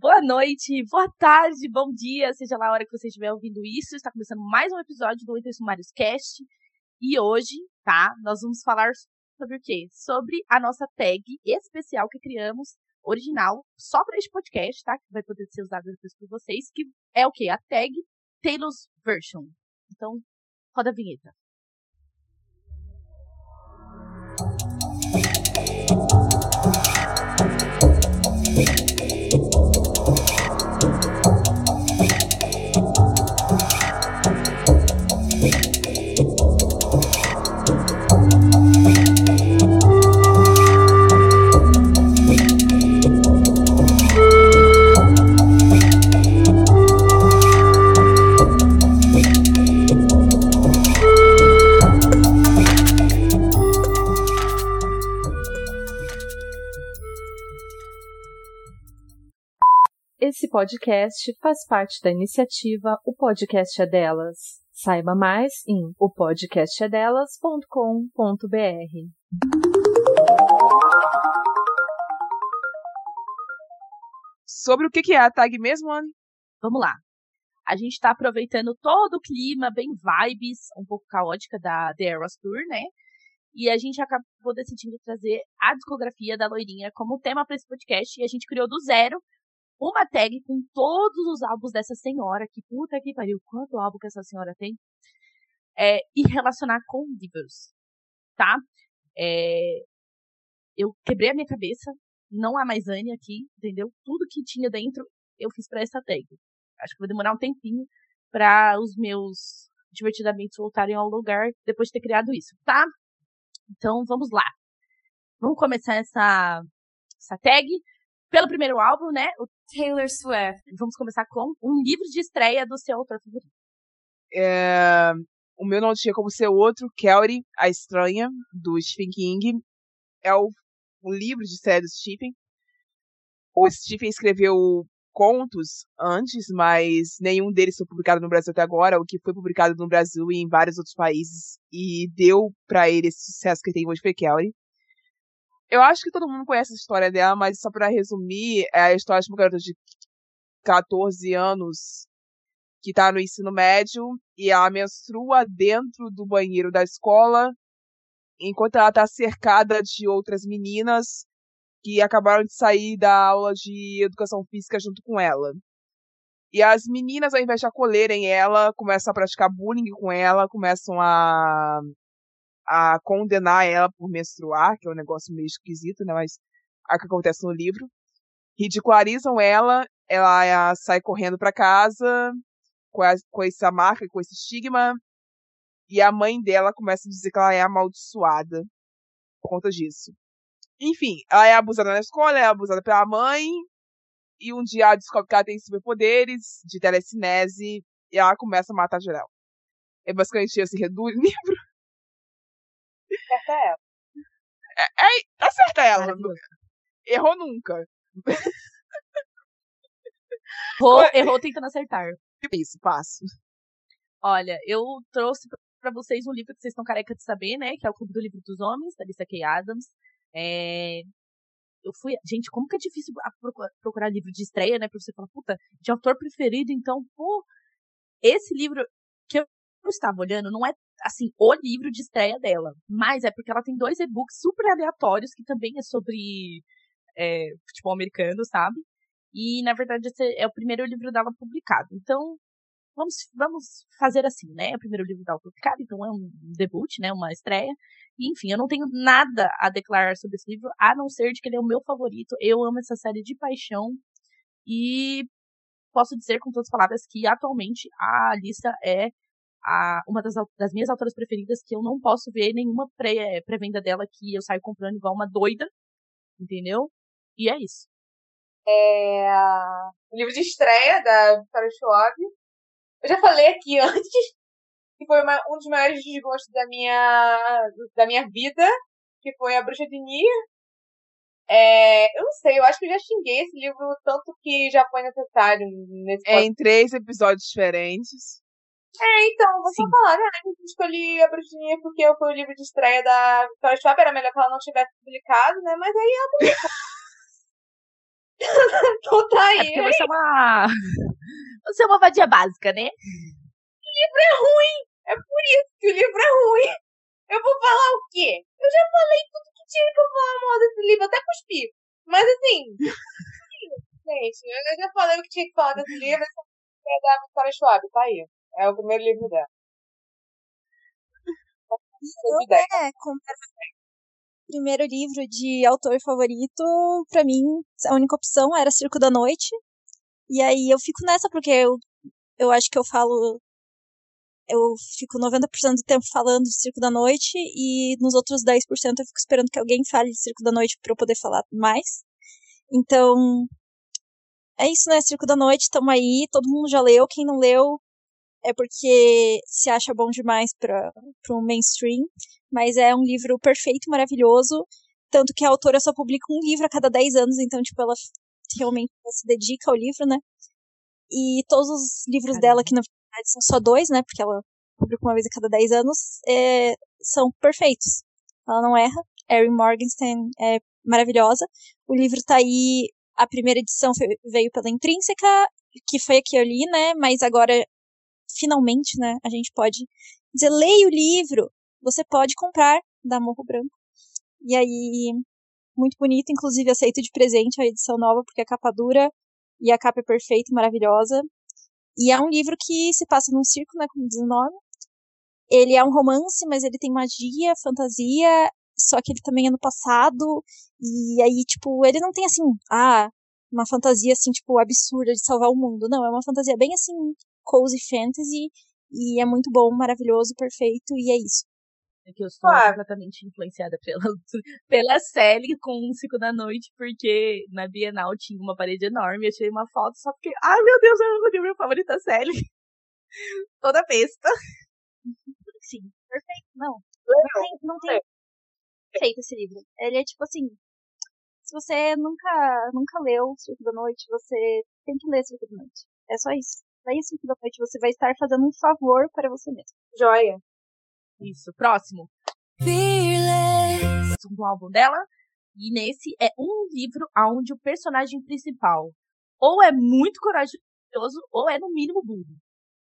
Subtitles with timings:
[0.00, 3.96] Boa noite, boa tarde, bom dia, seja lá a hora que você estiver ouvindo isso.
[3.96, 6.40] Está começando mais um episódio do Entre Sumários Cast.
[7.02, 8.92] E hoje, tá, nós vamos falar
[9.36, 9.88] sobre o quê?
[9.90, 14.96] Sobre a nossa tag especial que criamos, original, só para este podcast, tá?
[14.96, 17.48] Que vai poder ser usado depois por vocês, que é o quê?
[17.48, 17.92] A tag
[18.40, 19.46] Taylor's Version.
[19.90, 20.20] Então,
[20.76, 21.34] roda a vinheta.
[60.38, 64.62] Esse podcast faz parte da iniciativa O Podcast é Delas.
[64.70, 68.46] Saiba mais em opodcastedelas.com.br.
[74.46, 76.06] Sobre o que é a tag mesmo, Anne?
[76.62, 76.94] Vamos lá.
[77.66, 82.36] A gente está aproveitando todo o clima, bem vibes, um pouco caótica da The Eras
[82.40, 82.84] Tour, né?
[83.52, 88.20] E a gente acabou decidindo trazer a discografia da Loirinha como tema para esse podcast.
[88.20, 89.20] E a gente criou do zero
[89.80, 94.06] uma tag com todos os álbuns dessa senhora, que puta que pariu, quanto álbum que
[94.06, 94.76] essa senhora tem,
[95.78, 97.72] é, e relacionar com livros,
[98.36, 98.56] tá?
[99.16, 99.82] É,
[100.76, 101.92] eu quebrei a minha cabeça,
[102.30, 103.90] não há mais Anne aqui, entendeu?
[104.04, 105.04] Tudo que tinha dentro
[105.38, 106.24] eu fiz para essa tag.
[106.80, 107.86] Acho que vai demorar um tempinho
[108.30, 112.84] para os meus divertidamente voltarem ao lugar depois de ter criado isso, tá?
[113.70, 114.44] Então vamos lá.
[115.40, 116.62] Vamos começar essa,
[117.16, 117.66] essa tag
[118.30, 119.28] pelo primeiro álbum, né?
[119.38, 120.62] O Taylor Swift.
[120.78, 123.52] Vamos começar com um livro de estreia do seu autor favorito.
[124.32, 125.12] É,
[125.56, 129.60] o meu não tinha como ser outro, Kelly, A Estranha, do Stephen King.
[130.22, 130.50] É o,
[131.02, 132.32] o livro de estreia do Stephen.
[133.54, 139.00] O Stephen escreveu contos antes, mas nenhum deles foi publicado no Brasil até agora.
[139.00, 143.08] O que foi publicado no Brasil e em vários outros países e deu para ele
[143.08, 144.54] esse sucesso que ele tem hoje foi Kelly.
[145.70, 148.94] Eu acho que todo mundo conhece a história dela, mas só para resumir, é a
[148.94, 149.76] história de uma garota de
[150.64, 152.06] 14 anos
[152.82, 157.52] que tá no ensino médio e ela menstrua dentro do banheiro da escola,
[158.40, 161.26] enquanto ela tá cercada de outras meninas
[161.84, 165.52] que acabaram de sair da aula de educação física junto com ela.
[166.52, 171.00] E as meninas, ao invés de acolherem ela, começam a praticar bullying com ela, começam
[171.00, 171.80] a
[172.68, 176.12] a condenar ela por menstruar, que é um negócio meio esquisito, né?
[176.12, 176.38] Mas
[176.90, 177.88] é o que acontece no livro.
[178.58, 182.32] Ridicularizam ela, ela sai correndo para casa
[182.92, 184.94] com, a, com essa marca, com esse estigma,
[185.88, 188.62] e a mãe dela começa a dizer que ela é amaldiçoada
[189.40, 190.12] por conta disso.
[190.80, 193.46] Enfim, ela é abusada na escola, é abusada pela mãe,
[194.40, 198.76] e um dia ela descobre que ela tem superpoderes de telecinese, e ela começa a
[198.76, 199.28] matar geral.
[200.06, 201.67] É basicamente esse reduz o livro.
[203.28, 203.76] Acerta ela.
[204.78, 206.06] É, é, acerta ela.
[207.06, 207.86] Errou nunca.
[210.80, 212.06] Errou, errou tentando acertar.
[212.52, 213.24] Isso, passo.
[214.22, 215.48] Olha, eu trouxe
[215.80, 217.76] para vocês um livro que vocês estão careca de saber, né?
[217.76, 219.86] Que é o Clube do Livro dos Homens, da Lisa Kay Adams.
[220.34, 221.00] É...
[221.84, 222.14] Eu fui.
[222.26, 223.14] Gente, como que é difícil
[223.82, 224.88] procurar livro de estreia, né?
[224.88, 227.44] Pra você falar, puta, de autor preferido, então, pô.
[228.22, 228.84] Esse livro
[229.28, 229.46] que eu
[229.88, 230.72] estava olhando não é
[231.02, 232.72] assim, o livro de estreia dela.
[232.88, 236.62] Mas é porque ela tem dois e-books super aleatórios que também é sobre
[237.16, 238.80] é, futebol americano, sabe?
[239.34, 241.88] E, na verdade, esse é o primeiro livro dela publicado.
[241.92, 242.36] Então,
[242.96, 244.72] vamos, vamos fazer assim, né?
[244.72, 247.12] É o primeiro livro dela publicado, então é um debut, né?
[247.12, 247.72] Uma estreia.
[248.18, 251.40] E, enfim, eu não tenho nada a declarar sobre esse livro, a não ser de
[251.40, 252.36] que ele é o meu favorito.
[252.40, 253.90] Eu amo essa série de paixão.
[254.66, 255.24] E
[255.92, 259.08] posso dizer com todas as palavras que atualmente a lista é
[259.68, 263.82] a, uma das, das, minhas autoras preferidas que eu não posso ver nenhuma pré, pré-venda
[263.82, 265.68] dela que eu saio comprando igual uma doida,
[266.40, 266.90] entendeu?
[267.36, 267.86] E é isso.
[268.66, 269.30] É
[270.10, 272.14] o livro de estreia da Victoria Schwab.
[273.02, 274.38] Eu já falei aqui antes
[274.98, 278.66] que foi uma, um dos maiores desgostos da minha, da minha vida,
[279.22, 280.44] que foi A Bruxa de Nier.
[281.50, 284.86] É, eu não sei, eu acho que eu já xinguei esse livro tanto que já
[284.90, 285.66] foi necessário
[286.04, 288.42] nesse É em três episódios diferentes.
[288.96, 290.24] É, então, vou só falar, né?
[290.44, 294.32] Eu escolhi a Bruxinha porque foi o livro de estreia da Victoria Schwab, era melhor
[294.32, 295.76] que ela não tivesse publicado, né?
[295.76, 296.70] Mas aí ela publicou.
[298.98, 299.58] então tá aí.
[299.58, 300.66] É porque Você é uma.
[301.66, 302.88] Você é uma vadia básica, né?
[302.88, 304.76] O livro é ruim.
[305.06, 306.74] É por isso que o livro é ruim.
[307.28, 308.40] Eu vou falar o quê?
[308.40, 311.74] Eu já falei tudo que tinha que eu falar mal desse livro, até cuspi.
[312.06, 312.76] Mas assim.
[314.08, 316.24] gente, eu já falei o que tinha que falar desse livro.
[316.24, 318.26] Essa é da Vitória Schwab, tá aí.
[318.56, 319.46] É o primeiro livro dela.
[322.52, 322.90] É,
[324.48, 326.64] primeiro livro de autor favorito,
[327.10, 327.42] para mim,
[327.86, 329.48] a única opção era Circo da Noite.
[330.30, 331.76] E aí eu fico nessa porque eu,
[332.38, 333.40] eu acho que eu falo.
[334.48, 339.06] Eu fico 90% do tempo falando de Circo da Noite e nos outros 10% eu
[339.06, 342.02] fico esperando que alguém fale de Circo da Noite para eu poder falar mais.
[342.72, 343.46] Então,
[344.58, 345.00] é isso, né?
[345.00, 347.06] Circo da Noite, tamo aí, todo mundo já leu.
[347.08, 347.80] Quem não leu,
[348.44, 350.92] é porque se acha bom demais para
[351.30, 352.04] um mainstream,
[352.50, 354.64] mas é um livro perfeito, maravilhoso,
[355.10, 357.94] tanto que a autora só publica um livro a cada 10 anos, então, tipo, ela
[358.58, 360.16] realmente se dedica ao livro, né?
[361.10, 362.40] E todos os livros Caramba.
[362.40, 364.42] dela, que na verdade são só dois, né, porque ela
[364.78, 368.02] publica uma vez a cada 10 anos, é, são perfeitos.
[368.48, 369.02] Ela não erra.
[369.30, 371.46] Erin Morgenstern é maravilhosa.
[371.86, 373.92] O livro tá aí, a primeira edição
[374.24, 375.26] veio pela Intrínseca,
[375.86, 377.54] que foi a que eu li, né, mas agora
[378.36, 379.86] finalmente, né, a gente pode
[380.34, 381.50] dizer, leia o livro,
[381.82, 383.76] você pode comprar da Morro Branco.
[384.42, 385.12] E aí,
[385.76, 389.10] muito bonito, inclusive aceito de presente a edição nova, porque a capa dura
[389.60, 391.22] e a capa é perfeita e maravilhosa.
[391.96, 394.56] E é um livro que se passa num circo, né, como diz o nome.
[395.50, 399.58] Ele é um romance, mas ele tem magia, fantasia, só que ele também é no
[399.58, 400.44] passado.
[400.80, 403.10] E aí, tipo, ele não tem assim, ah,
[403.52, 405.88] uma fantasia assim, tipo, absurda de salvar o mundo.
[405.88, 406.94] Não, é uma fantasia bem assim,
[407.48, 408.52] cozy fantasy
[408.92, 411.44] e é muito bom, maravilhoso, perfeito e é isso.
[412.06, 412.68] É que eu sou ah.
[412.68, 414.00] completamente influenciada pela,
[414.68, 419.32] pela Sally com um Cinco da Noite, porque na Bienal tinha uma parede enorme, eu
[419.32, 422.32] tirei uma foto só porque, ai meu Deus, eu o meu favorito da Sally.
[423.60, 424.28] Toda besta.
[425.62, 426.48] Sim, perfeito.
[426.54, 428.00] Não, não tem, não tem
[428.98, 429.60] feito esse livro.
[429.80, 430.48] Ele é tipo assim,
[431.42, 435.84] se você nunca, nunca leu Circo da Noite, você tem que ler Circo da Noite.
[436.10, 439.50] É só isso leia cinco da noite, você vai estar fazendo um favor para você
[439.50, 439.76] mesmo.
[439.98, 440.38] Joia.
[441.20, 441.52] Isso.
[441.56, 442.10] Próximo.
[442.62, 444.16] Fearless.
[444.30, 444.98] Do álbum dela.
[445.56, 448.92] E nesse é um livro onde o personagem principal
[449.40, 450.58] ou é muito corajoso
[451.32, 452.36] ou é no mínimo burro.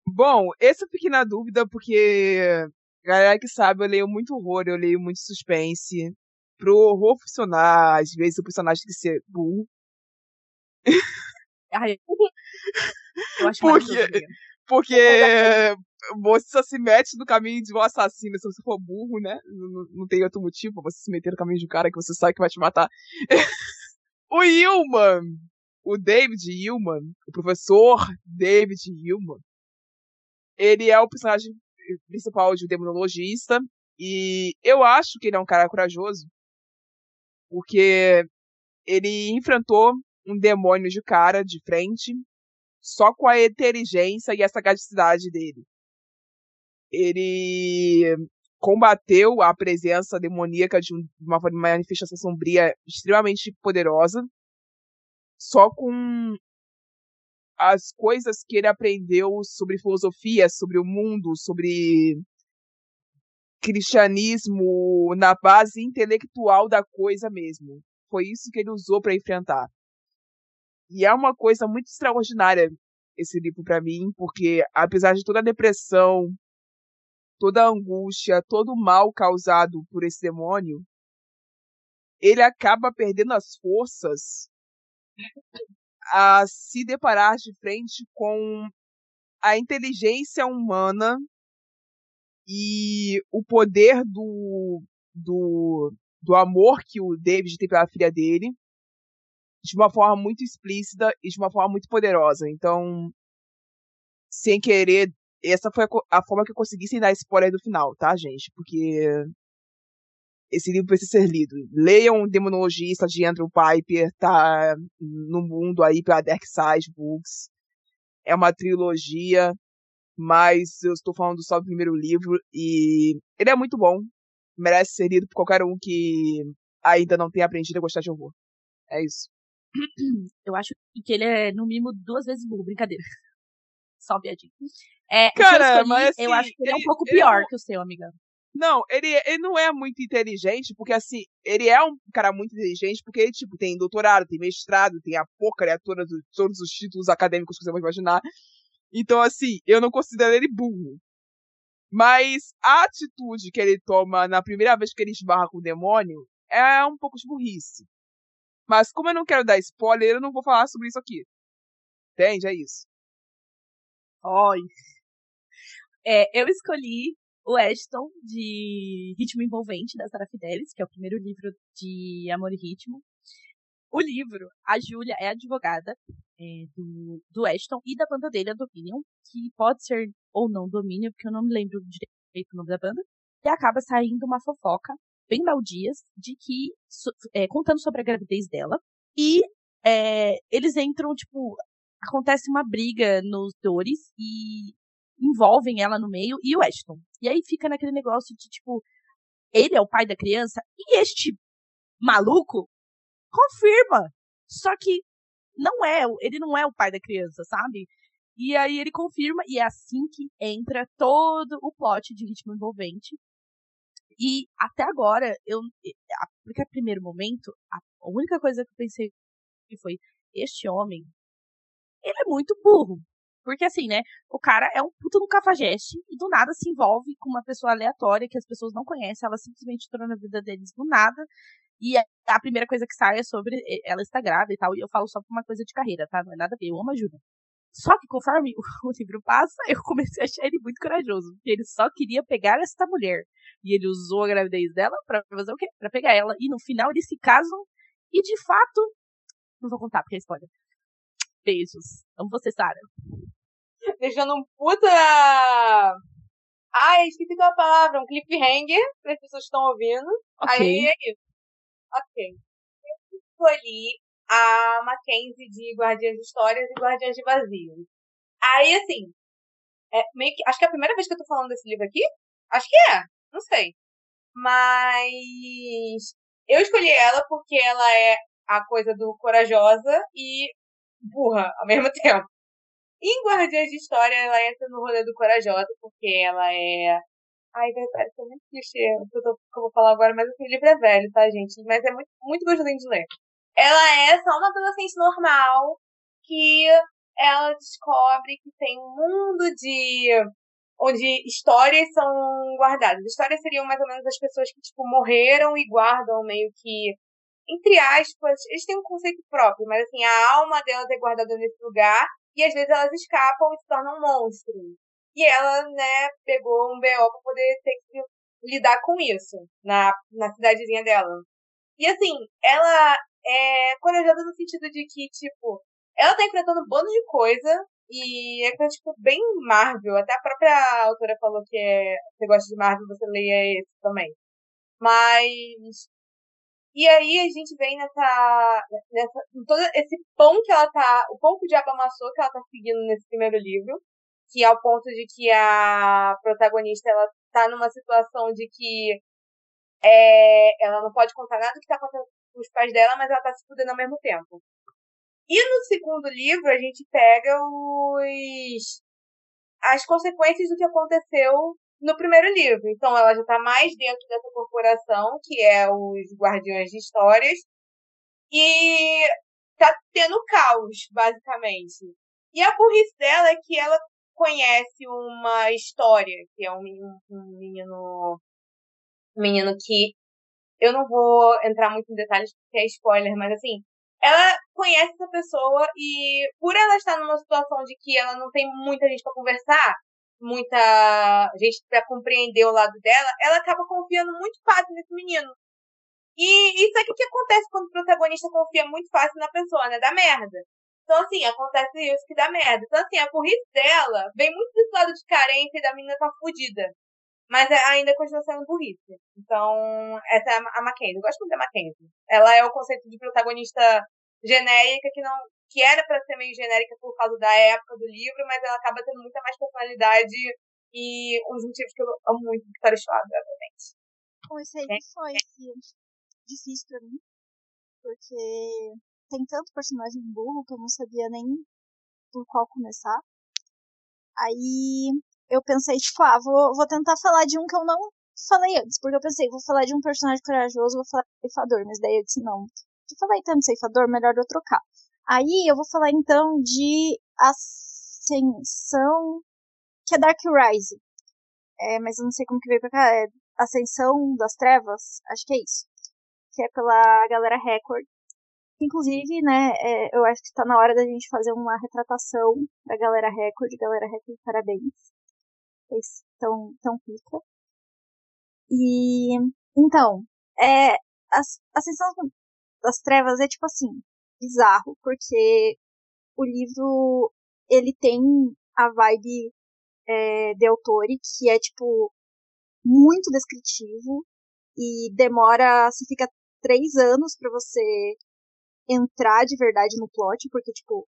[0.06, 2.68] Bom, esse eu fiquei na dúvida porque
[3.04, 6.14] galera que sabe, eu leio muito horror, eu leio muito suspense.
[6.58, 9.68] Pro horror funcionar, às vezes o personagem tem que ser burro.
[11.74, 11.98] Ai,
[13.40, 14.26] eu acho porque,
[14.68, 15.76] porque
[16.22, 19.38] você só se mete no caminho de um assassino se você for burro, né?
[19.46, 21.96] Não, não tem outro motivo pra você se meter no caminho de um cara que
[21.96, 22.90] você sabe que vai te matar.
[24.32, 25.22] o Hillman,
[25.84, 29.40] o David Hillman, o professor David Hillman,
[30.58, 31.54] ele é o personagem
[32.08, 33.60] principal de um demonologista
[34.00, 36.28] e eu acho que ele é um cara corajoso
[37.50, 38.26] porque
[38.86, 39.94] ele enfrentou
[40.26, 42.14] um demônio de cara, de frente,
[42.84, 45.64] só com a inteligência e a sagacidade dele.
[46.92, 48.16] Ele
[48.60, 54.22] combateu a presença demoníaca de uma manifestação sombria extremamente poderosa,
[55.40, 56.36] só com
[57.58, 62.22] as coisas que ele aprendeu sobre filosofia, sobre o mundo, sobre
[63.62, 67.82] cristianismo na base intelectual da coisa mesmo.
[68.10, 69.68] Foi isso que ele usou para enfrentar.
[70.96, 72.70] E é uma coisa muito extraordinária
[73.18, 76.32] esse livro para mim, porque apesar de toda a depressão,
[77.40, 80.84] toda a angústia, todo o mal causado por esse demônio,
[82.22, 84.48] ele acaba perdendo as forças
[86.12, 88.70] a se deparar de frente com
[89.42, 91.18] a inteligência humana
[92.48, 98.54] e o poder do, do, do amor que o David tem pela filha dele
[99.64, 102.50] de uma forma muito explícita e de uma forma muito poderosa.
[102.50, 103.12] Então,
[104.30, 105.12] sem querer,
[105.44, 108.52] essa foi a, a forma que eu consegui sem dar spoiler do final, tá, gente?
[108.56, 109.08] Porque
[110.52, 111.56] esse livro precisa ser lido.
[111.72, 117.50] Leiam Demonologista de Andrew Piper, tá no mundo aí pela Dark Side Books.
[118.26, 119.52] É uma trilogia,
[120.18, 124.00] mas eu estou falando só do primeiro livro e ele é muito bom.
[124.58, 126.44] Merece ser lido por qualquer um que
[126.84, 128.32] ainda não tenha aprendido a gostar de horror.
[128.90, 129.30] É isso.
[130.46, 132.64] Eu acho que ele é, no mínimo, duas vezes burro.
[132.64, 133.04] Brincadeira.
[134.00, 134.52] Só piadinha.
[135.10, 137.56] É, Cara, eu, escolhi, mas assim, eu acho que ele é um pouco pior que
[137.56, 138.12] o seu, amiga.
[138.54, 143.02] Não, ele, ele não é muito inteligente, porque assim, ele é um cara muito inteligente,
[143.04, 147.58] porque ele, tipo, tem doutorado, tem mestrado, tem a porcaria toda, todos os títulos acadêmicos
[147.58, 148.22] que você pode imaginar.
[148.94, 151.00] Então, assim, eu não considero ele burro.
[151.92, 156.28] Mas a atitude que ele toma na primeira vez que ele esbarra com o demônio
[156.50, 157.86] é um pouco de burrice.
[158.68, 161.26] Mas como eu não quero dar spoiler, eu não vou falar sobre isso aqui.
[162.14, 162.48] Entende?
[162.48, 162.86] É isso.
[164.24, 164.60] Oi.
[166.06, 167.16] É, eu escolhi
[167.46, 172.54] o Ashton, de Ritmo Envolvente, da Sarah Fidelis, que é o primeiro livro de Amor
[172.54, 173.02] e Ritmo.
[173.92, 175.96] O livro, a Júlia é advogada
[176.40, 180.68] é, do, do Ashton e da banda dele, a Dominion, que pode ser ou não
[180.70, 183.04] Dominion, porque eu não me lembro direito o nome da banda.
[183.46, 184.94] E acaba saindo uma fofoca,
[185.34, 186.72] bem baldias, de que,
[187.34, 188.80] é, contando sobre a gravidez dela.
[189.18, 189.42] E
[189.86, 191.56] é, eles entram, tipo,
[192.02, 194.74] acontece uma briga nos dores e
[195.20, 196.98] envolvem ela no meio e o Ashton.
[197.22, 198.84] E aí fica naquele negócio de, tipo,
[199.54, 201.36] ele é o pai da criança e este
[202.02, 202.70] maluco
[203.32, 204.10] confirma.
[204.48, 205.02] Só que
[205.58, 207.88] não é, ele não é o pai da criança, sabe?
[208.36, 213.16] E aí ele confirma, e é assim que entra todo o plot de ritmo envolvente.
[214.24, 215.60] E até agora, eu.
[216.46, 219.12] Porque a primeiro momento, a única coisa que eu pensei
[219.82, 219.98] foi:
[220.34, 221.04] este homem,
[222.04, 223.00] ele é muito burro.
[223.44, 224.02] Porque assim, né?
[224.30, 227.74] O cara é um puta no cafajeste e do nada se envolve com uma pessoa
[227.74, 231.26] aleatória que as pessoas não conhecem, ela simplesmente entrou na vida deles do nada.
[231.82, 234.76] E a primeira coisa que sai é sobre ela está grávida e tal.
[234.76, 236.24] E eu falo só por uma coisa de carreira, tá?
[236.24, 237.20] Não é nada a ver, eu amo a Júlia.
[237.74, 238.54] Só que conforme
[238.86, 241.34] o livro passa, eu comecei a achar ele muito corajoso.
[241.36, 243.24] Porque ele só queria pegar essa mulher.
[243.64, 245.68] E ele usou a gravidez dela pra fazer o quê?
[245.80, 246.36] Pra pegar ela.
[246.40, 247.66] E no final eles se casam.
[248.12, 248.96] E de fato.
[249.60, 250.48] Não vou contar porque é spoiler.
[251.44, 252.06] Beijos.
[252.18, 252.80] Amo você, Sara.
[254.00, 254.88] Deixando um puta.
[256.76, 258.02] Ai, esqueci uma palavra.
[258.02, 260.10] Um cliffhanger para as pessoas que estão ouvindo.
[260.44, 260.60] Okay.
[260.60, 261.22] Aí é isso.
[261.92, 262.38] Ok.
[263.14, 267.88] Eu escolhi a Mackenzie de Guardiãs de Histórias e Guardiãs de Vazio.
[268.42, 269.14] Aí, assim.
[269.94, 271.86] É meio que, acho que é a primeira vez que eu tô falando desse livro
[271.86, 272.02] aqui.
[272.52, 273.04] Acho que é.
[273.32, 273.74] Não sei.
[274.36, 276.16] Mas.
[276.48, 280.52] Eu escolhi ela porque ela é a coisa do corajosa e
[281.02, 282.28] burra ao mesmo tempo.
[283.02, 287.00] Em Guardiões de História, ela entra no rolê do Corajosa, porque ela é.
[287.56, 290.68] Ai, verdade, é muito clichê o tô, que eu vou falar agora, mas esse livro
[290.70, 291.64] é velho, tá, gente?
[291.66, 293.06] Mas é muito, muito gostosinho de ler.
[293.56, 295.80] Ela é só uma adolescente normal
[296.24, 296.68] que
[297.18, 300.24] ela descobre que tem um mundo de
[300.80, 302.12] onde histórias são
[302.58, 303.06] guardadas.
[303.06, 306.96] Histórias seriam mais ou menos as pessoas que tipo morreram e guardam meio que
[307.50, 311.62] entre aspas, eles têm um conceito próprio, mas assim, a alma delas é guardada nesse
[311.62, 314.56] lugar e às vezes elas escapam e se tornam monstros.
[315.16, 318.02] E ela, né, pegou um BO pra poder ter que
[318.46, 321.22] lidar com isso na, na cidadezinha dela.
[321.78, 325.62] E assim, ela é corajosa no sentido de que, tipo,
[325.98, 329.98] ela tá enfrentando um bando de coisa e é tipo bem Marvel.
[329.98, 334.12] Até a própria autora falou que é, você gosta de Marvel, você leia esse também.
[334.80, 335.88] Mas
[336.76, 341.38] e aí a gente vem nessa, nessa todo esse pão que ela tá, o pão
[341.40, 343.80] que o diabo amassou que ela tá seguindo nesse primeiro livro,
[344.32, 349.00] que é o ponto de que a protagonista ela tá numa situação de que
[349.84, 351.80] é, ela não pode contar nada do que tá
[352.36, 354.42] os pais dela, mas ela tá se fudendo ao mesmo tempo.
[355.30, 358.82] E no segundo livro a gente pega os
[359.62, 362.68] as consequências do que aconteceu no primeiro livro.
[362.70, 367.40] Então ela já está mais dentro dessa corporação, que é os Guardiões de Histórias,
[368.32, 369.08] e
[369.58, 371.86] tá tendo caos, basicamente.
[372.34, 373.80] E a burrice dela é que ela
[374.16, 376.64] conhece uma história, que é um
[377.10, 378.20] um menino,
[379.16, 379.94] um menino que
[380.64, 383.62] eu não vou entrar muito em detalhes porque é spoiler, mas assim,
[384.02, 388.48] ela conhece essa pessoa e por ela estar numa situação de que ela não tem
[388.66, 389.76] muita gente para conversar,
[390.22, 395.34] muita gente para compreender o lado dela, ela acaba confiando muito fácil nesse menino.
[396.18, 399.80] E isso é o que acontece quando o protagonista confia muito fácil na pessoa, né?
[399.80, 400.40] Dá merda.
[400.84, 402.64] Então, assim, acontece isso que dá merda.
[402.66, 406.10] Então, assim, a burrice dela vem muito desse lado de carência e da menina tá
[406.20, 406.72] fudida.
[407.30, 409.00] Mas é, ainda continua sendo burrice.
[409.18, 410.96] Então, essa é a Mackenzie.
[410.96, 411.90] Eu gosto muito da Mackenzie.
[412.10, 413.82] Ela é o conceito de protagonista
[414.24, 415.16] genérica que não
[415.54, 418.82] que era para ser meio genérica por causa da época do livro, mas ela acaba
[418.84, 420.18] tendo muita mais personalidade
[420.74, 423.78] e um dos motivos que eu amo muito Victoria Schwab, obviamente.
[424.28, 424.82] Bom, isso aí é.
[424.92, 425.14] foi
[426.28, 426.98] difícil pra mim,
[427.84, 428.16] porque
[429.12, 431.46] tem tanto personagem burro que eu não sabia nem
[432.12, 432.98] por qual começar.
[434.18, 434.90] Aí
[435.30, 437.78] eu pensei, tipo, ah, vou, vou tentar falar de um que eu não
[438.30, 441.66] falei antes, porque eu pensei, vou falar de um personagem corajoso, vou falar de ceifador,
[441.66, 444.62] mas daí eu disse, não, eu falei tanto ceifador, melhor eu trocar.
[445.10, 448.42] Aí eu vou falar então de Ascensão,
[449.88, 450.80] que é Dark Rise.
[451.60, 453.08] É, mas eu não sei como que veio pra cá, é
[453.40, 455.66] Ascensão das Trevas, acho que é isso.
[456.34, 457.86] Que é pela galera Record.
[458.62, 462.34] Inclusive, né, é, eu acho que está na hora da gente fazer uma retratação
[462.66, 463.52] da galera Record.
[463.60, 464.93] Galera Record, parabéns.
[465.72, 467.20] Estão tão pica.
[468.50, 469.18] E,
[469.58, 470.04] então,
[470.40, 471.22] é, a
[471.56, 471.94] Ascensão
[472.62, 473.82] das Trevas é tipo assim,
[474.22, 475.58] bizarro, porque
[476.18, 477.12] o livro,
[477.50, 478.00] ele tem
[478.58, 479.34] a vibe
[479.88, 481.92] é, de autori, que é tipo,
[482.66, 484.06] muito descritivo,
[484.58, 486.08] e demora, você fica
[486.42, 487.96] três anos para você
[488.70, 490.88] entrar de verdade no plot, porque, tipo,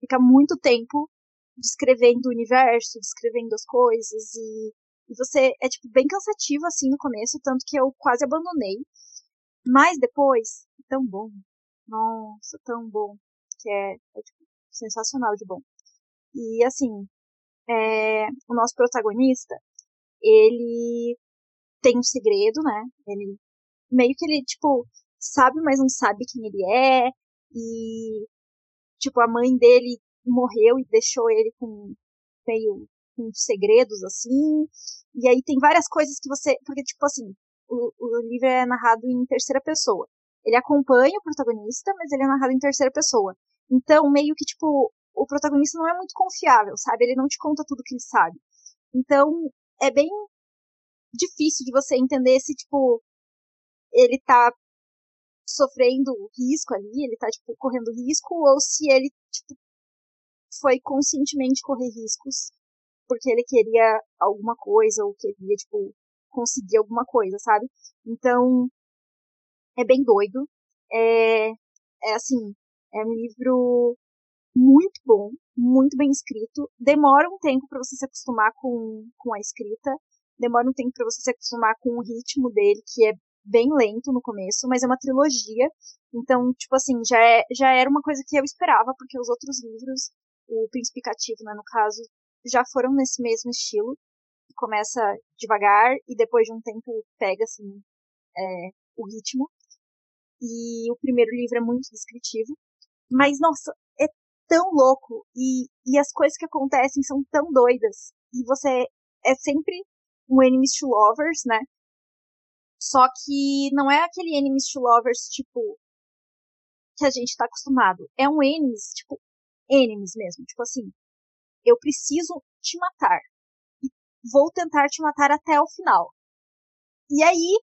[0.00, 1.08] fica muito tempo
[1.56, 4.72] descrevendo o universo, descrevendo as coisas, e,
[5.08, 8.78] e você é, tipo, bem cansativo, assim, no começo, tanto que eu quase abandonei.
[9.66, 11.30] Mas depois, tão bom.
[11.86, 13.16] Nossa, tão bom.
[13.60, 15.60] Que é, é tipo, sensacional de bom.
[16.34, 17.06] E, assim,
[17.68, 19.56] é, o nosso protagonista,
[20.22, 21.16] ele
[21.82, 22.84] tem um segredo, né?
[23.06, 23.36] Ele
[23.90, 24.86] meio que ele, tipo,
[25.20, 27.08] sabe, mas não sabe quem ele é.
[27.54, 28.26] E,
[28.98, 31.94] tipo, a mãe dele morreu e deixou ele com
[32.46, 34.66] meio com segredos, assim.
[35.14, 36.56] E aí tem várias coisas que você.
[36.64, 37.34] Porque, tipo assim,
[37.68, 40.08] o, o livro é narrado em terceira pessoa.
[40.44, 43.34] Ele acompanha o protagonista, mas ele é narrado em terceira pessoa.
[43.70, 47.04] Então, meio que, tipo, o protagonista não é muito confiável, sabe?
[47.04, 48.38] Ele não te conta tudo que ele sabe.
[48.94, 49.50] Então,
[49.80, 50.08] é bem
[51.14, 53.02] difícil de você entender se, tipo,
[53.92, 54.52] ele tá
[55.46, 59.54] sofrendo risco ali, ele tá, tipo, correndo risco, ou se ele, tipo,
[60.62, 62.52] foi conscientemente correr riscos
[63.12, 65.94] porque ele queria alguma coisa, ou queria, tipo,
[66.30, 67.66] conseguir alguma coisa, sabe?
[68.06, 68.68] Então,
[69.76, 70.48] é bem doido.
[70.90, 72.54] É, é assim,
[72.94, 73.96] é um livro
[74.56, 76.70] muito bom, muito bem escrito.
[76.78, 79.90] Demora um tempo para você se acostumar com, com a escrita.
[80.38, 83.12] Demora um tempo para você se acostumar com o ritmo dele, que é
[83.44, 85.68] bem lento no começo, mas é uma trilogia.
[86.14, 89.62] Então, tipo assim, já, é, já era uma coisa que eu esperava, porque os outros
[89.62, 90.10] livros,
[90.52, 92.02] o Príncipe Cativo, né, no caso,
[92.44, 93.96] já foram nesse mesmo estilo.
[94.54, 95.00] Começa
[95.38, 97.82] devagar e depois de um tempo pega, assim,
[98.36, 99.50] é, o ritmo.
[100.40, 102.56] E o primeiro livro é muito descritivo.
[103.10, 104.06] Mas, nossa, é
[104.46, 108.12] tão louco e, e as coisas que acontecem são tão doidas.
[108.34, 108.86] E você
[109.24, 109.82] é sempre
[110.28, 111.60] um enemies to lovers, né?
[112.80, 115.78] Só que não é aquele enemies to lovers, tipo,
[116.98, 118.08] que a gente tá acostumado.
[118.18, 119.20] É um enemies, tipo,
[119.72, 120.44] enemies mesmo.
[120.44, 120.92] Tipo assim,
[121.64, 123.18] eu preciso te matar.
[123.82, 123.88] E
[124.32, 126.12] vou tentar te matar até o final.
[127.10, 127.60] E aí,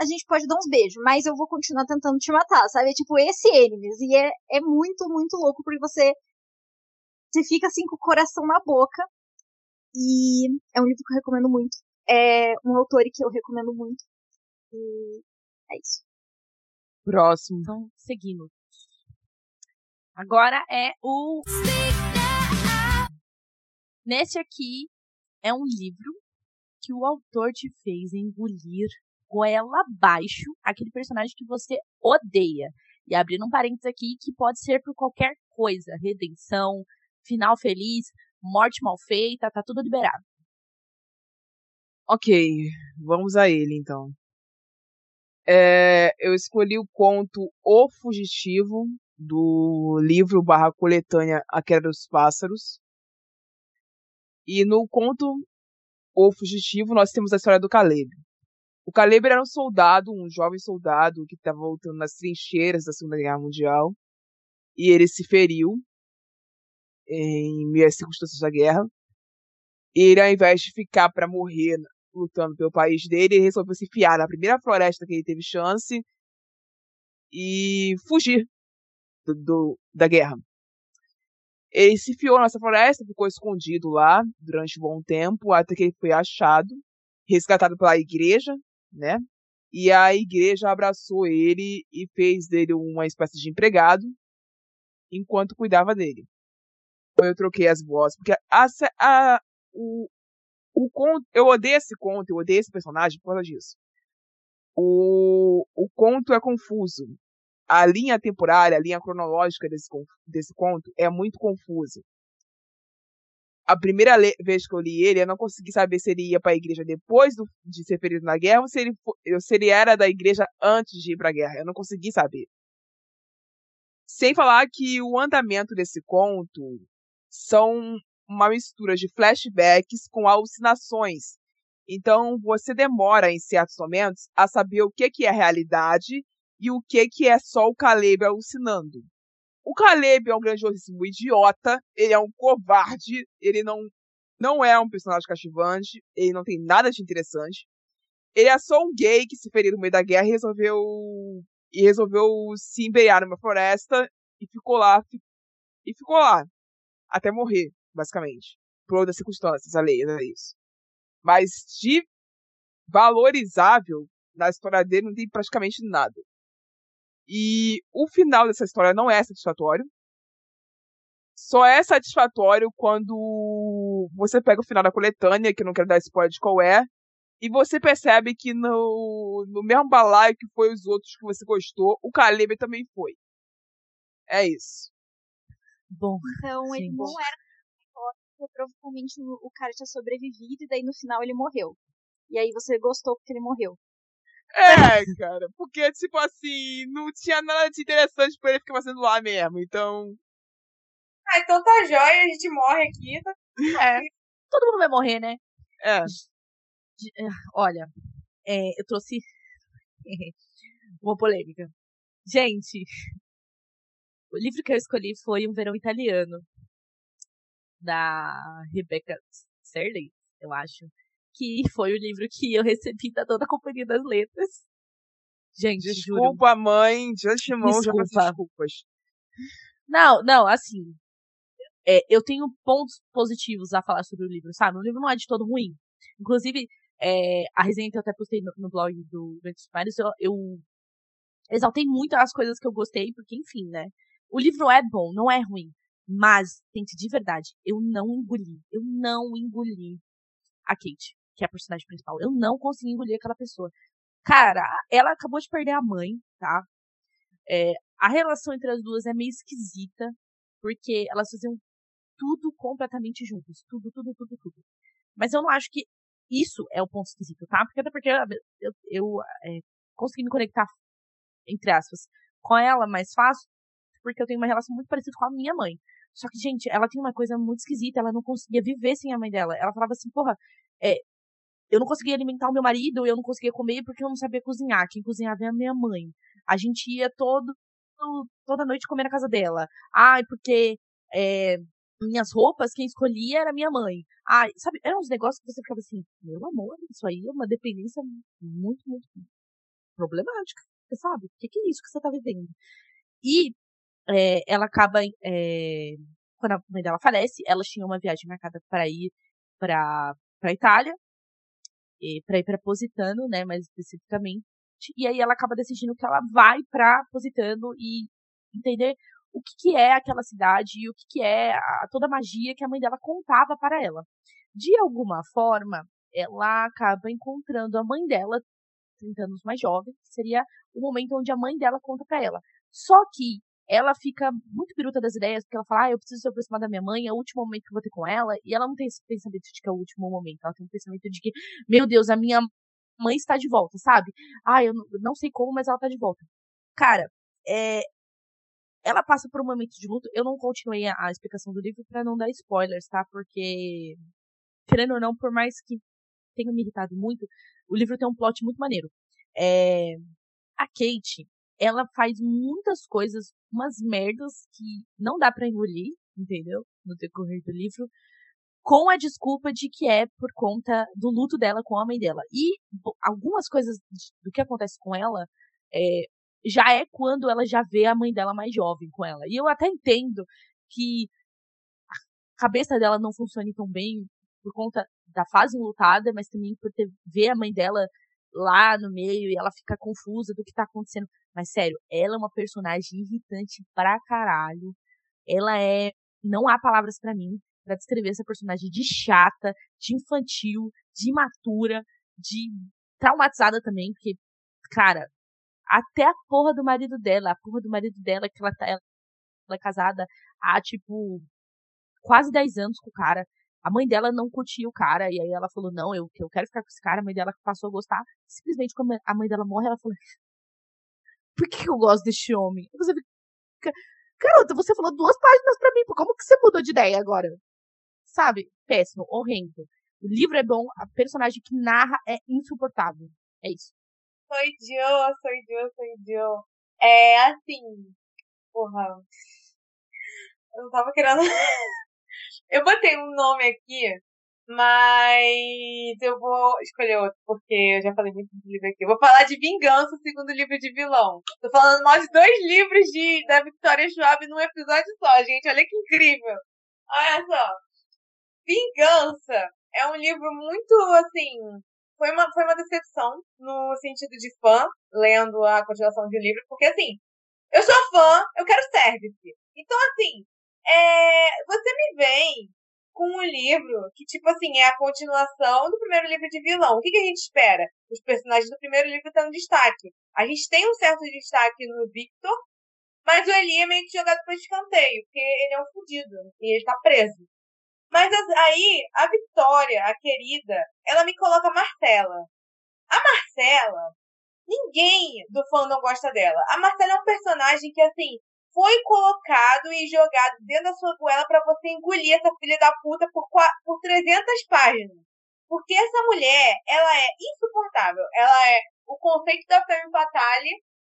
[0.00, 2.90] a gente pode dar uns beijos, mas eu vou continuar tentando te matar, sabe?
[2.90, 4.00] É tipo esse enemies.
[4.00, 6.12] E é, é muito, muito louco, porque você,
[7.32, 9.04] você fica assim com o coração na boca.
[9.94, 11.76] E é um livro que eu recomendo muito.
[12.08, 14.02] É um autor que eu recomendo muito.
[14.72, 15.20] E
[15.72, 16.02] é isso.
[17.04, 17.60] Próximo.
[17.60, 18.50] Então, seguindo.
[20.20, 21.40] Agora é o.
[24.04, 24.86] Nesse aqui
[25.42, 26.12] é um livro
[26.82, 28.86] que o autor te fez engolir
[29.30, 32.68] goela abaixo aquele personagem que você odeia.
[33.08, 36.84] E abrindo um parênteses aqui que pode ser por qualquer coisa: redenção,
[37.24, 38.08] final feliz,
[38.42, 40.22] morte mal feita, tá tudo liberado.
[42.06, 44.10] Ok, vamos a ele então.
[45.48, 48.84] É, eu escolhi o conto O Fugitivo,
[49.20, 52.80] do livro barra coletânea A Queda dos Pássaros.
[54.46, 55.26] E no conto
[56.14, 58.08] O Fugitivo nós temos a história do Caleb.
[58.86, 63.18] O Caleb era um soldado, um jovem soldado que estava voltando nas trincheiras da Segunda
[63.18, 63.92] Guerra Mundial.
[64.76, 65.76] E ele se feriu
[67.06, 68.82] em meio às circunstâncias da guerra.
[69.94, 71.76] E ele, ao invés de ficar para morrer
[72.14, 76.02] lutando pelo país dele, ele resolveu se enfiar na primeira floresta que ele teve chance
[77.32, 78.46] e fugir
[79.34, 80.36] do, do, da guerra.
[81.72, 85.96] Ele se enfiou nessa floresta, ficou escondido lá durante um bom tempo, até que ele
[86.00, 86.74] foi achado,
[87.28, 88.54] resgatado pela igreja,
[88.92, 89.18] né?
[89.72, 94.04] E a igreja abraçou ele e fez dele uma espécie de empregado
[95.12, 96.24] enquanto cuidava dele.
[97.22, 98.66] Eu troquei as vozes, porque a,
[98.98, 99.40] a,
[99.72, 100.08] o,
[100.74, 103.76] o conto, eu odeio esse conto, eu odeio esse personagem por causa disso.
[104.74, 107.06] O, o conto é confuso.
[107.72, 109.88] A linha temporária, a linha cronológica desse,
[110.26, 112.00] desse conto é muito confusa.
[113.64, 116.50] a primeira vez que eu li ele, eu não consegui saber se ele ia para
[116.50, 118.92] a igreja depois do, de ser ferido na guerra ou se ele,
[119.38, 121.58] se ele era da igreja antes de ir para a guerra.
[121.58, 122.46] Eu não consegui saber.
[124.08, 126.80] Sem falar que o andamento desse conto
[127.30, 127.96] são
[128.28, 131.38] uma mistura de flashbacks com alucinações.
[131.88, 136.24] Então você demora em certos momentos a saber o que, é realidade
[136.60, 139.02] e o que, que é só o Caleb alucinando.
[139.64, 143.78] O Caleb é um grandiosíssimo idiota, ele é um covarde, ele não,
[144.38, 147.66] não é um personagem cativante, ele não tem nada de interessante.
[148.34, 150.76] Ele é só um gay que se feriu no meio da guerra e resolveu,
[151.72, 154.08] e resolveu se embeiar numa floresta
[154.40, 155.02] e ficou lá,
[155.86, 156.44] e ficou lá,
[157.08, 158.58] até morrer, basicamente.
[158.86, 160.54] Por outras circunstâncias alheias a isso.
[161.22, 162.06] Mas de
[162.88, 166.14] valorizável na história dele não tem praticamente nada.
[167.32, 169.84] E o final dessa história não é satisfatório.
[171.38, 175.98] Só é satisfatório quando você pega o final da coletânea, que eu não quero dar
[175.98, 176.84] spoiler de qual é,
[177.40, 181.98] e você percebe que no, no mesmo balaio que foi os outros que você gostou,
[182.02, 183.12] o Caleb também foi.
[184.28, 184.90] É isso.
[185.88, 186.18] Bom.
[186.38, 186.76] Então sim.
[186.76, 187.36] ele não era
[188.54, 191.76] provavelmente o cara tinha sobrevivido e daí no final ele morreu.
[192.28, 193.78] E aí você gostou porque ele morreu.
[194.54, 199.20] É, cara, porque, tipo assim, não tinha nada de interessante pra ele ficar fazendo lá
[199.22, 200.14] mesmo, então.
[201.28, 203.20] Ah, então tá jóia, a gente morre aqui.
[203.22, 203.34] Tá...
[203.84, 204.00] É.
[204.50, 205.36] Todo mundo vai morrer, né?
[205.82, 205.98] É.
[205.98, 207.86] é olha,
[208.46, 209.18] é, eu trouxe
[211.02, 211.68] uma polêmica.
[212.26, 212.84] Gente,
[214.32, 216.40] o livro que eu escolhi foi Um Verão Italiano,
[217.80, 219.16] da Rebecca
[219.62, 220.86] Serley, eu acho
[221.34, 224.48] que foi o livro que eu recebi da Dona Companhia das Letras.
[225.58, 226.60] Gente, desculpa, juro.
[226.60, 228.72] mãe, de antemão já peço desculpas.
[229.88, 230.94] Não, não, assim,
[231.86, 234.78] é, eu tenho pontos positivos a falar sobre o livro, sabe?
[234.78, 235.74] O livro não é de todo ruim.
[236.20, 236.66] Inclusive,
[237.00, 240.34] é, a resenha que eu até postei no, no blog do Ventos Mares, eu, eu
[241.50, 243.86] exaltei muito as coisas que eu gostei, porque, enfim, né?
[244.30, 245.72] O livro é bom, não é ruim.
[246.06, 248.60] Mas, gente, de verdade, eu não engoli.
[248.70, 249.98] Eu não engoli
[250.66, 252.20] a Kate que é a personagem principal.
[252.20, 253.70] Eu não consegui engolir aquela pessoa.
[254.22, 256.62] Cara, ela acabou de perder a mãe, tá?
[257.48, 260.10] É, a relação entre as duas é meio esquisita,
[260.60, 261.56] porque elas faziam
[262.18, 263.64] tudo completamente juntas.
[263.70, 264.62] Tudo, tudo, tudo, tudo.
[265.16, 265.86] Mas eu não acho que
[266.30, 267.64] isso é o ponto esquisito, tá?
[267.64, 268.18] Porque até porque eu,
[268.60, 269.06] eu, eu
[269.42, 269.60] é,
[269.96, 270.66] consegui me conectar,
[271.48, 272.06] entre aspas,
[272.42, 273.48] com ela mais fácil,
[274.02, 275.78] porque eu tenho uma relação muito parecida com a minha mãe.
[276.12, 279.18] Só que, gente, ela tem uma coisa muito esquisita, ela não conseguia viver sem a
[279.18, 279.56] mãe dela.
[279.56, 280.36] Ela falava assim, porra,
[280.82, 280.96] é,
[281.70, 284.42] eu não conseguia alimentar o meu marido, eu não conseguia comer porque eu não sabia
[284.42, 284.86] cozinhar.
[284.90, 286.10] Quem cozinhava é a minha mãe.
[286.48, 287.54] A gente ia todo,
[288.46, 289.66] toda noite comer na casa dela.
[289.94, 290.78] Ai, porque
[291.14, 291.58] é,
[292.02, 294.04] minhas roupas, quem escolhia era minha mãe.
[294.28, 297.46] Ai, sabe, eram uns negócios que você ficava assim, meu amor, isso aí é uma
[297.46, 298.02] dependência
[298.40, 299.08] muito, muito
[299.96, 300.62] problemática.
[300.88, 301.26] Você sabe?
[301.26, 302.48] O que, que é isso que você tá vivendo?
[303.24, 303.52] E
[304.08, 305.00] é, ela acaba.
[305.24, 305.94] É,
[306.38, 309.12] quando a mãe dela falece, ela tinha uma viagem marcada para ir
[309.58, 310.94] para para Itália
[312.26, 314.44] para ir para Positano, né, mais especificamente.
[314.96, 318.08] E aí ela acaba decidindo que ela vai para Positano e
[318.54, 318.94] entender
[319.32, 322.54] o que, que é aquela cidade e o que, que é a, toda a magia
[322.56, 324.02] que a mãe dela contava para ela.
[324.54, 325.84] De alguma forma,
[326.14, 328.40] ela acaba encontrando a mãe dela,
[329.00, 332.40] 30 anos mais jovem, que seria o momento onde a mãe dela conta para ela.
[332.72, 336.28] Só que ela fica muito piruta das ideias, porque ela fala, ah, eu preciso se
[336.28, 338.52] aproximar da minha mãe, é o último momento que eu vou ter com ela, e
[338.52, 341.02] ela não tem esse pensamento de que é o último momento, ela tem um pensamento
[341.08, 341.30] de que,
[341.68, 342.40] meu Deus, a minha
[342.98, 344.12] mãe está de volta, sabe?
[344.44, 346.24] Ah, eu não sei como, mas ela está de volta.
[346.76, 347.08] Cara,
[347.48, 347.82] é,
[348.84, 350.08] ela passa por um momento de luto.
[350.14, 353.04] Eu não continuei a, a explicação do livro para não dar spoilers, tá?
[353.10, 353.96] Porque,
[354.68, 355.78] querendo ou não, por mais que
[356.36, 357.26] tenha me irritado muito,
[357.68, 358.90] o livro tem um plot muito maneiro.
[359.36, 359.94] É,
[360.58, 361.28] a Kate,
[361.60, 364.64] ela faz muitas coisas, umas merdas que
[364.98, 366.64] não dá para engolir, entendeu?
[366.84, 367.86] No decorrer do livro,
[368.62, 372.22] com a desculpa de que é por conta do luto dela com a mãe dela.
[372.32, 372.56] E
[373.02, 373.78] algumas coisas
[374.22, 375.26] do que acontece com ela
[375.74, 376.04] é,
[376.46, 379.22] já é quando ela já vê a mãe dela mais jovem com ela.
[379.26, 380.24] E eu até entendo
[380.70, 381.08] que
[381.90, 381.94] a
[382.38, 384.06] cabeça dela não funcione tão bem
[384.42, 387.86] por conta da fase lutada, mas também por ter ver a mãe dela
[388.34, 391.06] lá no meio e ela fica confusa do que tá acontecendo.
[391.34, 394.74] Mas sério, ela é uma personagem irritante pra caralho.
[395.28, 395.92] Ela é.
[396.22, 401.82] Não há palavras para mim para descrever essa personagem de chata, de infantil, de imatura,
[402.18, 402.50] de
[402.98, 404.14] traumatizada também, porque,
[404.72, 405.06] cara,
[405.68, 408.80] até a porra do marido dela, a porra do marido dela, que ela, tá, ela
[409.52, 410.06] é casada
[410.42, 411.20] há, tipo,
[412.02, 413.26] quase 10 anos com o cara.
[413.62, 416.46] A mãe dela não curtia o cara, e aí ela falou, não, eu, eu quero
[416.46, 417.00] ficar com esse cara.
[417.00, 418.02] A mãe dela passou a gostar.
[418.26, 419.96] Simplesmente, quando a mãe dela morre, ela falou,
[421.36, 422.66] por que eu gosto deste homem?
[422.74, 423.72] Você fica,
[424.20, 427.28] garota, você falou duas páginas pra mim, como que você mudou de ideia agora?
[428.06, 428.50] Sabe?
[428.66, 429.66] Péssimo, horrendo.
[430.02, 433.08] O livro é bom, a personagem que narra é insuportável.
[433.44, 433.72] É isso.
[434.26, 436.42] Sou idiota, sou idiota, sou idiota.
[436.82, 437.94] É assim.
[438.52, 439.02] Porra.
[440.54, 441.20] Eu não tava querendo.
[442.50, 443.94] eu botei um nome aqui,
[444.48, 448.84] mas eu vou escolher outro, porque eu já falei muito de livro aqui.
[448.84, 451.22] Eu vou falar de Vingança, o segundo livro de vilão.
[451.40, 455.48] Tô falando mais dois livros de, da Victoria Schwab num episódio só, gente.
[455.48, 456.36] Olha que incrível.
[456.90, 457.54] Olha só.
[458.46, 461.38] Vingança é um livro muito, assim,
[461.96, 466.66] foi uma, foi uma decepção no sentido de fã, lendo a continuação de livro, porque,
[466.66, 466.98] assim,
[467.52, 469.36] eu sou fã, eu quero service.
[469.56, 470.24] Então, assim,
[470.70, 472.48] é, você me vem
[472.92, 476.76] com um livro que, tipo assim, é a continuação do primeiro livro de vilão.
[476.76, 477.64] O que, que a gente espera?
[477.90, 479.90] Os personagens do primeiro livro estão em destaque.
[480.16, 482.36] A gente tem um certo destaque no Victor,
[483.06, 486.56] mas o Eli é meio que jogado para escanteio, porque ele é um fudido e
[486.56, 487.26] ele tá preso.
[487.90, 492.24] Mas aí, a Vitória, a querida, ela me coloca a Marcela.
[492.88, 493.94] A Marcela,
[494.46, 496.40] ninguém do fã não gosta dela.
[496.50, 498.18] A Marcela é um personagem que, assim,
[498.52, 503.06] foi colocado e jogado dentro da sua goela para você engolir essa filha da puta
[503.12, 503.28] por,
[503.64, 504.96] por 300 páginas.
[505.48, 508.04] Porque essa mulher, ela é insuportável.
[508.14, 510.50] Ela é o conceito da femme fatale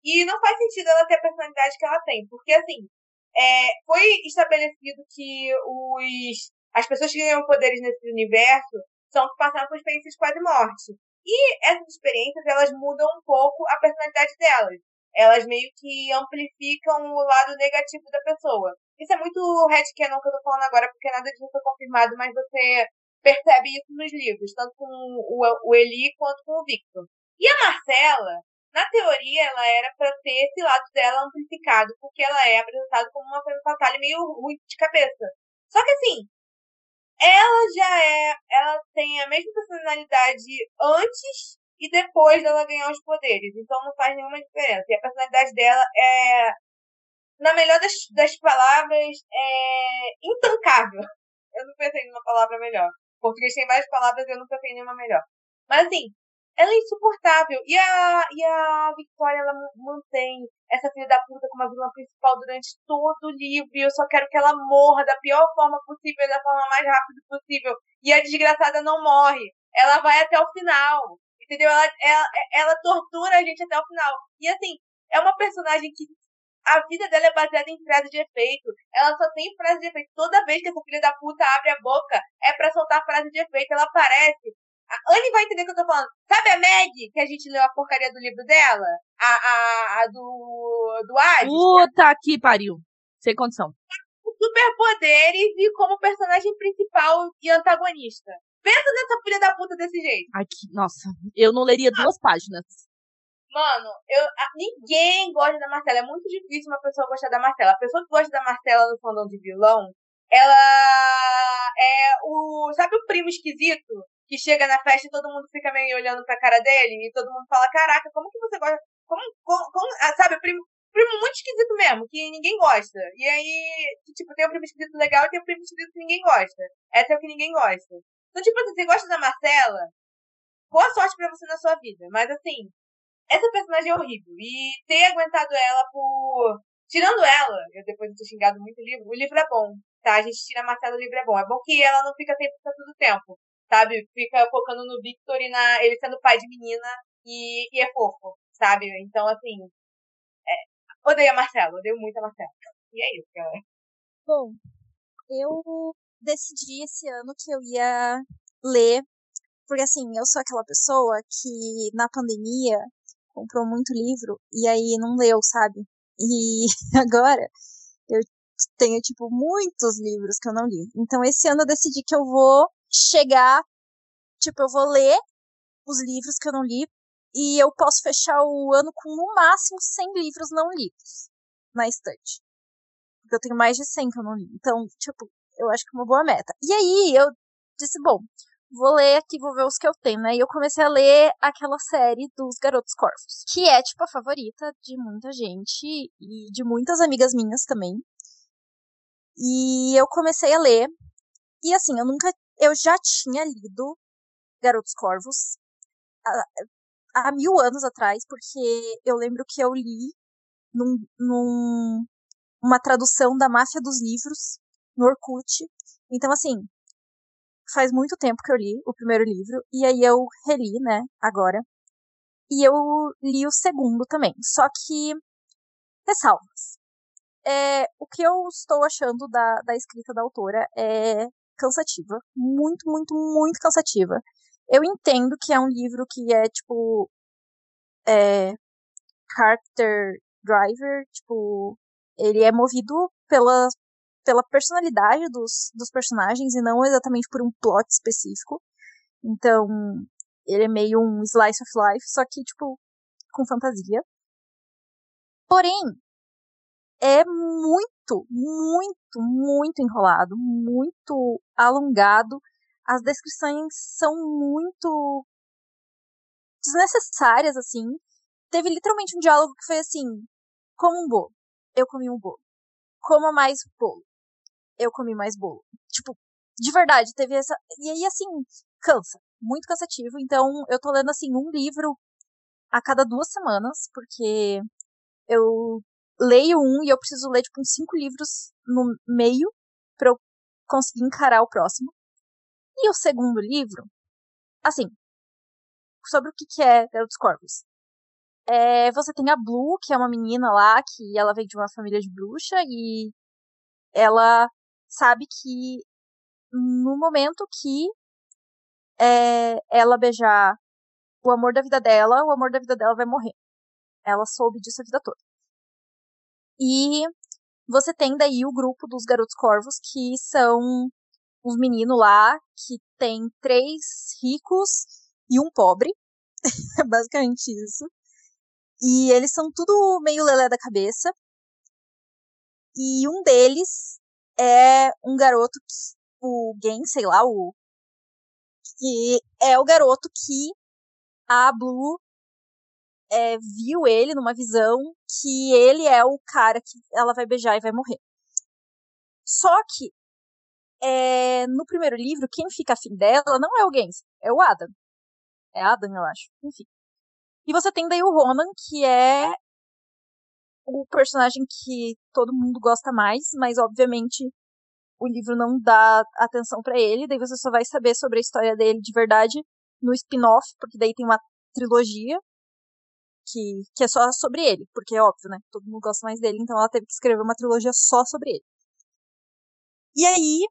[0.05, 2.27] e não faz sentido ela ter a personalidade que ela tem.
[2.29, 2.89] Porque, assim,
[3.37, 8.79] é, foi estabelecido que os as pessoas que ganham poderes nesse universo
[9.11, 10.93] são que passaram por experiências quase morte.
[11.27, 14.81] E essas experiências, elas mudam um pouco a personalidade delas.
[15.15, 18.75] Elas meio que amplificam o lado negativo da pessoa.
[18.99, 22.33] Isso é muito headcanon que eu tô falando agora, porque nada disso foi confirmado, mas
[22.35, 22.87] você
[23.23, 27.07] percebe isso nos livros, tanto com o, Eli quanto com o Victor.
[27.39, 28.41] E a Marcela,
[28.75, 33.27] na teoria, ela era para ter esse lado dela amplificado, porque ela é apresentada como
[33.27, 35.27] uma femme fatale meio ruim de cabeça.
[35.71, 36.29] Só que assim,
[37.21, 38.35] ela já é.
[38.51, 43.55] Ela tem a mesma personalidade antes e depois dela ganhar os poderes.
[43.57, 44.85] Então não faz nenhuma diferença.
[44.89, 46.53] E a personalidade dela é.
[47.41, 51.01] Na melhor das, das palavras, é intancável.
[51.55, 52.89] Eu não pensei numa palavra melhor.
[53.19, 55.21] O português tem várias palavras eu não pensei em nenhuma melhor.
[55.69, 56.07] Mas assim,
[56.57, 57.61] ela é insuportável.
[57.67, 62.39] E a, e a Victoria, ela mantém essa filha da puta como a vilã principal
[62.39, 63.71] durante todo o livro.
[63.75, 67.21] E eu só quero que ela morra da pior forma possível, da forma mais rápida
[67.29, 67.75] possível.
[68.03, 69.53] E a desgraçada não morre.
[69.75, 71.19] Ela vai até o final.
[71.51, 71.69] Entendeu?
[71.69, 74.15] Ela, ela, ela tortura a gente até o final.
[74.39, 74.79] E assim,
[75.11, 76.05] é uma personagem que
[76.65, 78.71] a vida dela é baseada em frase de efeito.
[78.95, 80.11] Ela só tem frase de efeito.
[80.15, 83.41] Toda vez que essa filha da puta abre a boca, é para soltar frase de
[83.41, 83.73] efeito.
[83.73, 84.55] Ela aparece
[84.91, 86.09] a Anne vai entender o que eu tô falando.
[86.27, 88.87] Sabe a Meg, que a gente leu a porcaria do livro dela?
[89.21, 91.49] A, a, a do, do Hades?
[91.49, 92.77] Puta que pariu.
[93.21, 93.73] Sem condição.
[94.25, 98.33] Superpoderes e como personagem principal e antagonista.
[98.63, 100.31] Pensa nessa filha da puta desse jeito.
[100.35, 102.65] Aqui, nossa, eu não leria duas páginas.
[103.53, 105.99] Mano, eu, ninguém gosta da Marcela.
[105.99, 107.73] É muito difícil uma pessoa gostar da Marcela.
[107.73, 109.93] A pessoa que gosta da Marcela no fandom de vilão,
[110.31, 112.73] ela é o.
[112.75, 114.05] Sabe o primo esquisito?
[114.31, 117.33] que chega na festa e todo mundo fica meio olhando pra cara dele e todo
[117.33, 118.79] mundo fala, caraca, como que você gosta?
[119.05, 123.01] Como, como, como ah, sabe, primo, primo muito esquisito mesmo, que ninguém gosta.
[123.17, 126.21] E aí, tipo, tem o primo esquisito legal e tem o primo esquisito que ninguém
[126.23, 126.63] gosta.
[126.95, 127.97] Essa é o que ninguém gosta.
[128.31, 129.89] Então, tipo assim, você gosta da Marcela,
[130.71, 132.07] boa sorte pra você na sua vida.
[132.11, 132.71] Mas assim,
[133.31, 134.35] essa personagem é horrível.
[134.39, 136.61] E ter aguentado ela por.
[136.89, 140.17] Tirando ela, eu depois de ter xingado muito o livro, o livro é bom, tá?
[140.17, 141.39] A gente tira a Marcela, o livro é bom.
[141.39, 143.39] É bom que ela não fica 100% do tempo
[143.71, 144.07] sabe?
[144.13, 146.89] Fica focando no Victor e na ele sendo pai de menina
[147.25, 148.87] e, e é fofo, sabe?
[149.01, 149.57] Então, assim,
[150.49, 152.51] é, odeio a Marcela, odeio muito a Marcela.
[152.93, 153.61] E é isso, galera.
[154.27, 154.53] Bom,
[155.31, 158.23] eu decidi esse ano que eu ia
[158.65, 159.03] ler,
[159.69, 162.79] porque assim, eu sou aquela pessoa que na pandemia
[163.35, 165.87] comprou muito livro e aí não leu, sabe?
[166.19, 166.67] E
[167.01, 167.49] agora
[168.09, 168.21] eu
[168.79, 170.89] tenho, tipo, muitos livros que eu não li.
[170.97, 173.63] Então esse ano eu decidi que eu vou chegar,
[174.41, 175.19] tipo, eu vou ler
[175.87, 176.87] os livros que eu não li
[177.35, 181.31] e eu posso fechar o ano com no máximo 100 livros não lidos
[181.75, 182.43] na estante.
[183.23, 184.49] Porque eu tenho mais de 100 que eu não li.
[184.55, 185.31] Então, tipo,
[185.61, 186.55] eu acho que é uma boa meta.
[186.63, 187.27] E aí eu
[187.79, 188.19] disse, bom,
[188.73, 190.35] vou ler aqui, vou ver os que eu tenho, né?
[190.35, 194.73] E eu comecei a ler aquela série dos Garotos Corvos, que é, tipo, a favorita
[194.83, 195.87] de muita gente
[196.21, 197.95] e de muitas amigas minhas também.
[199.37, 200.89] E eu comecei a ler.
[201.65, 203.97] E assim, eu nunca eu já tinha lido
[204.63, 205.57] Garotos Corvos
[206.27, 210.13] há, há mil anos atrás, porque eu lembro que eu li
[210.73, 212.05] num, num,
[212.63, 214.59] uma tradução da Máfia dos Livros
[214.97, 215.67] no Orkut.
[216.11, 216.57] Então, assim,
[217.73, 221.61] faz muito tempo que eu li o primeiro livro, e aí eu reli, né, agora.
[222.51, 222.75] E eu
[223.23, 224.35] li o segundo também.
[224.43, 225.15] Só que,
[226.07, 226.79] ressalvas.
[227.47, 231.27] É, o que eu estou achando da, da escrita da autora é
[231.57, 232.19] cansativa.
[232.37, 234.21] Muito, muito, muito cansativa.
[234.69, 237.11] Eu entendo que é um livro que é, tipo,
[238.07, 238.53] é,
[239.35, 241.79] character driver, tipo,
[242.19, 243.69] ele é movido pela,
[244.25, 248.63] pela personalidade dos, dos personagens e não exatamente por um plot específico.
[249.25, 249.67] Então,
[250.47, 252.79] ele é meio um slice of life, só que, tipo,
[253.33, 254.03] com fantasia.
[255.49, 255.81] Porém,
[257.01, 262.41] é muito, muito, muito enrolado, muito alongado.
[262.87, 265.25] As descrições são muito
[266.65, 267.87] desnecessárias, assim.
[268.51, 270.05] Teve literalmente um diálogo que foi assim:
[270.77, 271.33] como um bolo.
[271.75, 272.41] Eu comi um bolo.
[273.01, 274.05] Coma mais bolo.
[274.81, 275.63] Eu comi mais bolo.
[275.93, 276.17] Tipo,
[276.59, 277.55] de verdade, teve essa.
[277.79, 278.25] E aí, assim,
[278.83, 279.19] cansa.
[279.41, 280.19] Muito cansativo.
[280.21, 281.99] Então, eu tô lendo, assim, um livro
[282.73, 284.61] a cada duas semanas, porque
[285.29, 285.83] eu
[286.21, 289.53] leio um e eu preciso ler, tipo, uns cinco livros no meio
[289.99, 290.21] pra eu
[290.69, 291.93] conseguir encarar o próximo.
[292.79, 293.85] E o segundo livro,
[294.65, 294.85] assim,
[296.07, 297.65] sobre o que, que é Garotos Corvos.
[298.49, 301.69] É, você tem a Blue, que é uma menina lá, que ela vem de uma
[301.75, 303.13] família de bruxa, e
[303.95, 304.49] ela
[304.91, 305.83] sabe que
[306.53, 307.89] no momento que
[309.01, 310.55] é, ela beijar
[311.25, 313.33] o amor da vida dela, o amor da vida dela vai morrer.
[314.05, 315.19] Ela soube disso a vida toda.
[316.61, 317.03] E
[317.69, 320.59] você tem daí o grupo dos garotos corvos, que são
[321.45, 324.87] uns meninos lá que tem três ricos
[325.31, 325.91] e um pobre.
[326.81, 327.87] é basicamente isso.
[328.83, 331.11] E eles são tudo meio lelé da cabeça.
[332.77, 334.01] E um deles
[334.41, 337.55] é um garoto que, o Gen, sei lá, o
[338.79, 340.51] que é o garoto que
[341.29, 342.01] a Blue
[343.13, 344.79] é, viu ele numa visão
[345.21, 347.99] que ele é o cara que ela vai beijar e vai morrer.
[349.25, 349.93] Só que
[350.83, 354.69] é, no primeiro livro, quem fica afim dela não é o Gens, é o Adam.
[355.55, 356.31] É Adam, eu acho.
[356.43, 356.65] Enfim.
[357.47, 359.33] E você tem daí o Ronan, que é
[360.67, 364.31] o personagem que todo mundo gosta mais, mas obviamente
[365.01, 368.57] o livro não dá atenção para ele, daí você só vai saber sobre a história
[368.57, 369.43] dele de verdade
[369.83, 371.19] no spin-off, porque daí tem uma
[371.55, 372.19] trilogia
[373.27, 375.39] que, que é só sobre ele, porque é óbvio, né?
[375.51, 378.45] Todo mundo gosta mais dele, então ela teve que escrever uma trilogia só sobre ele.
[379.97, 380.47] E aí,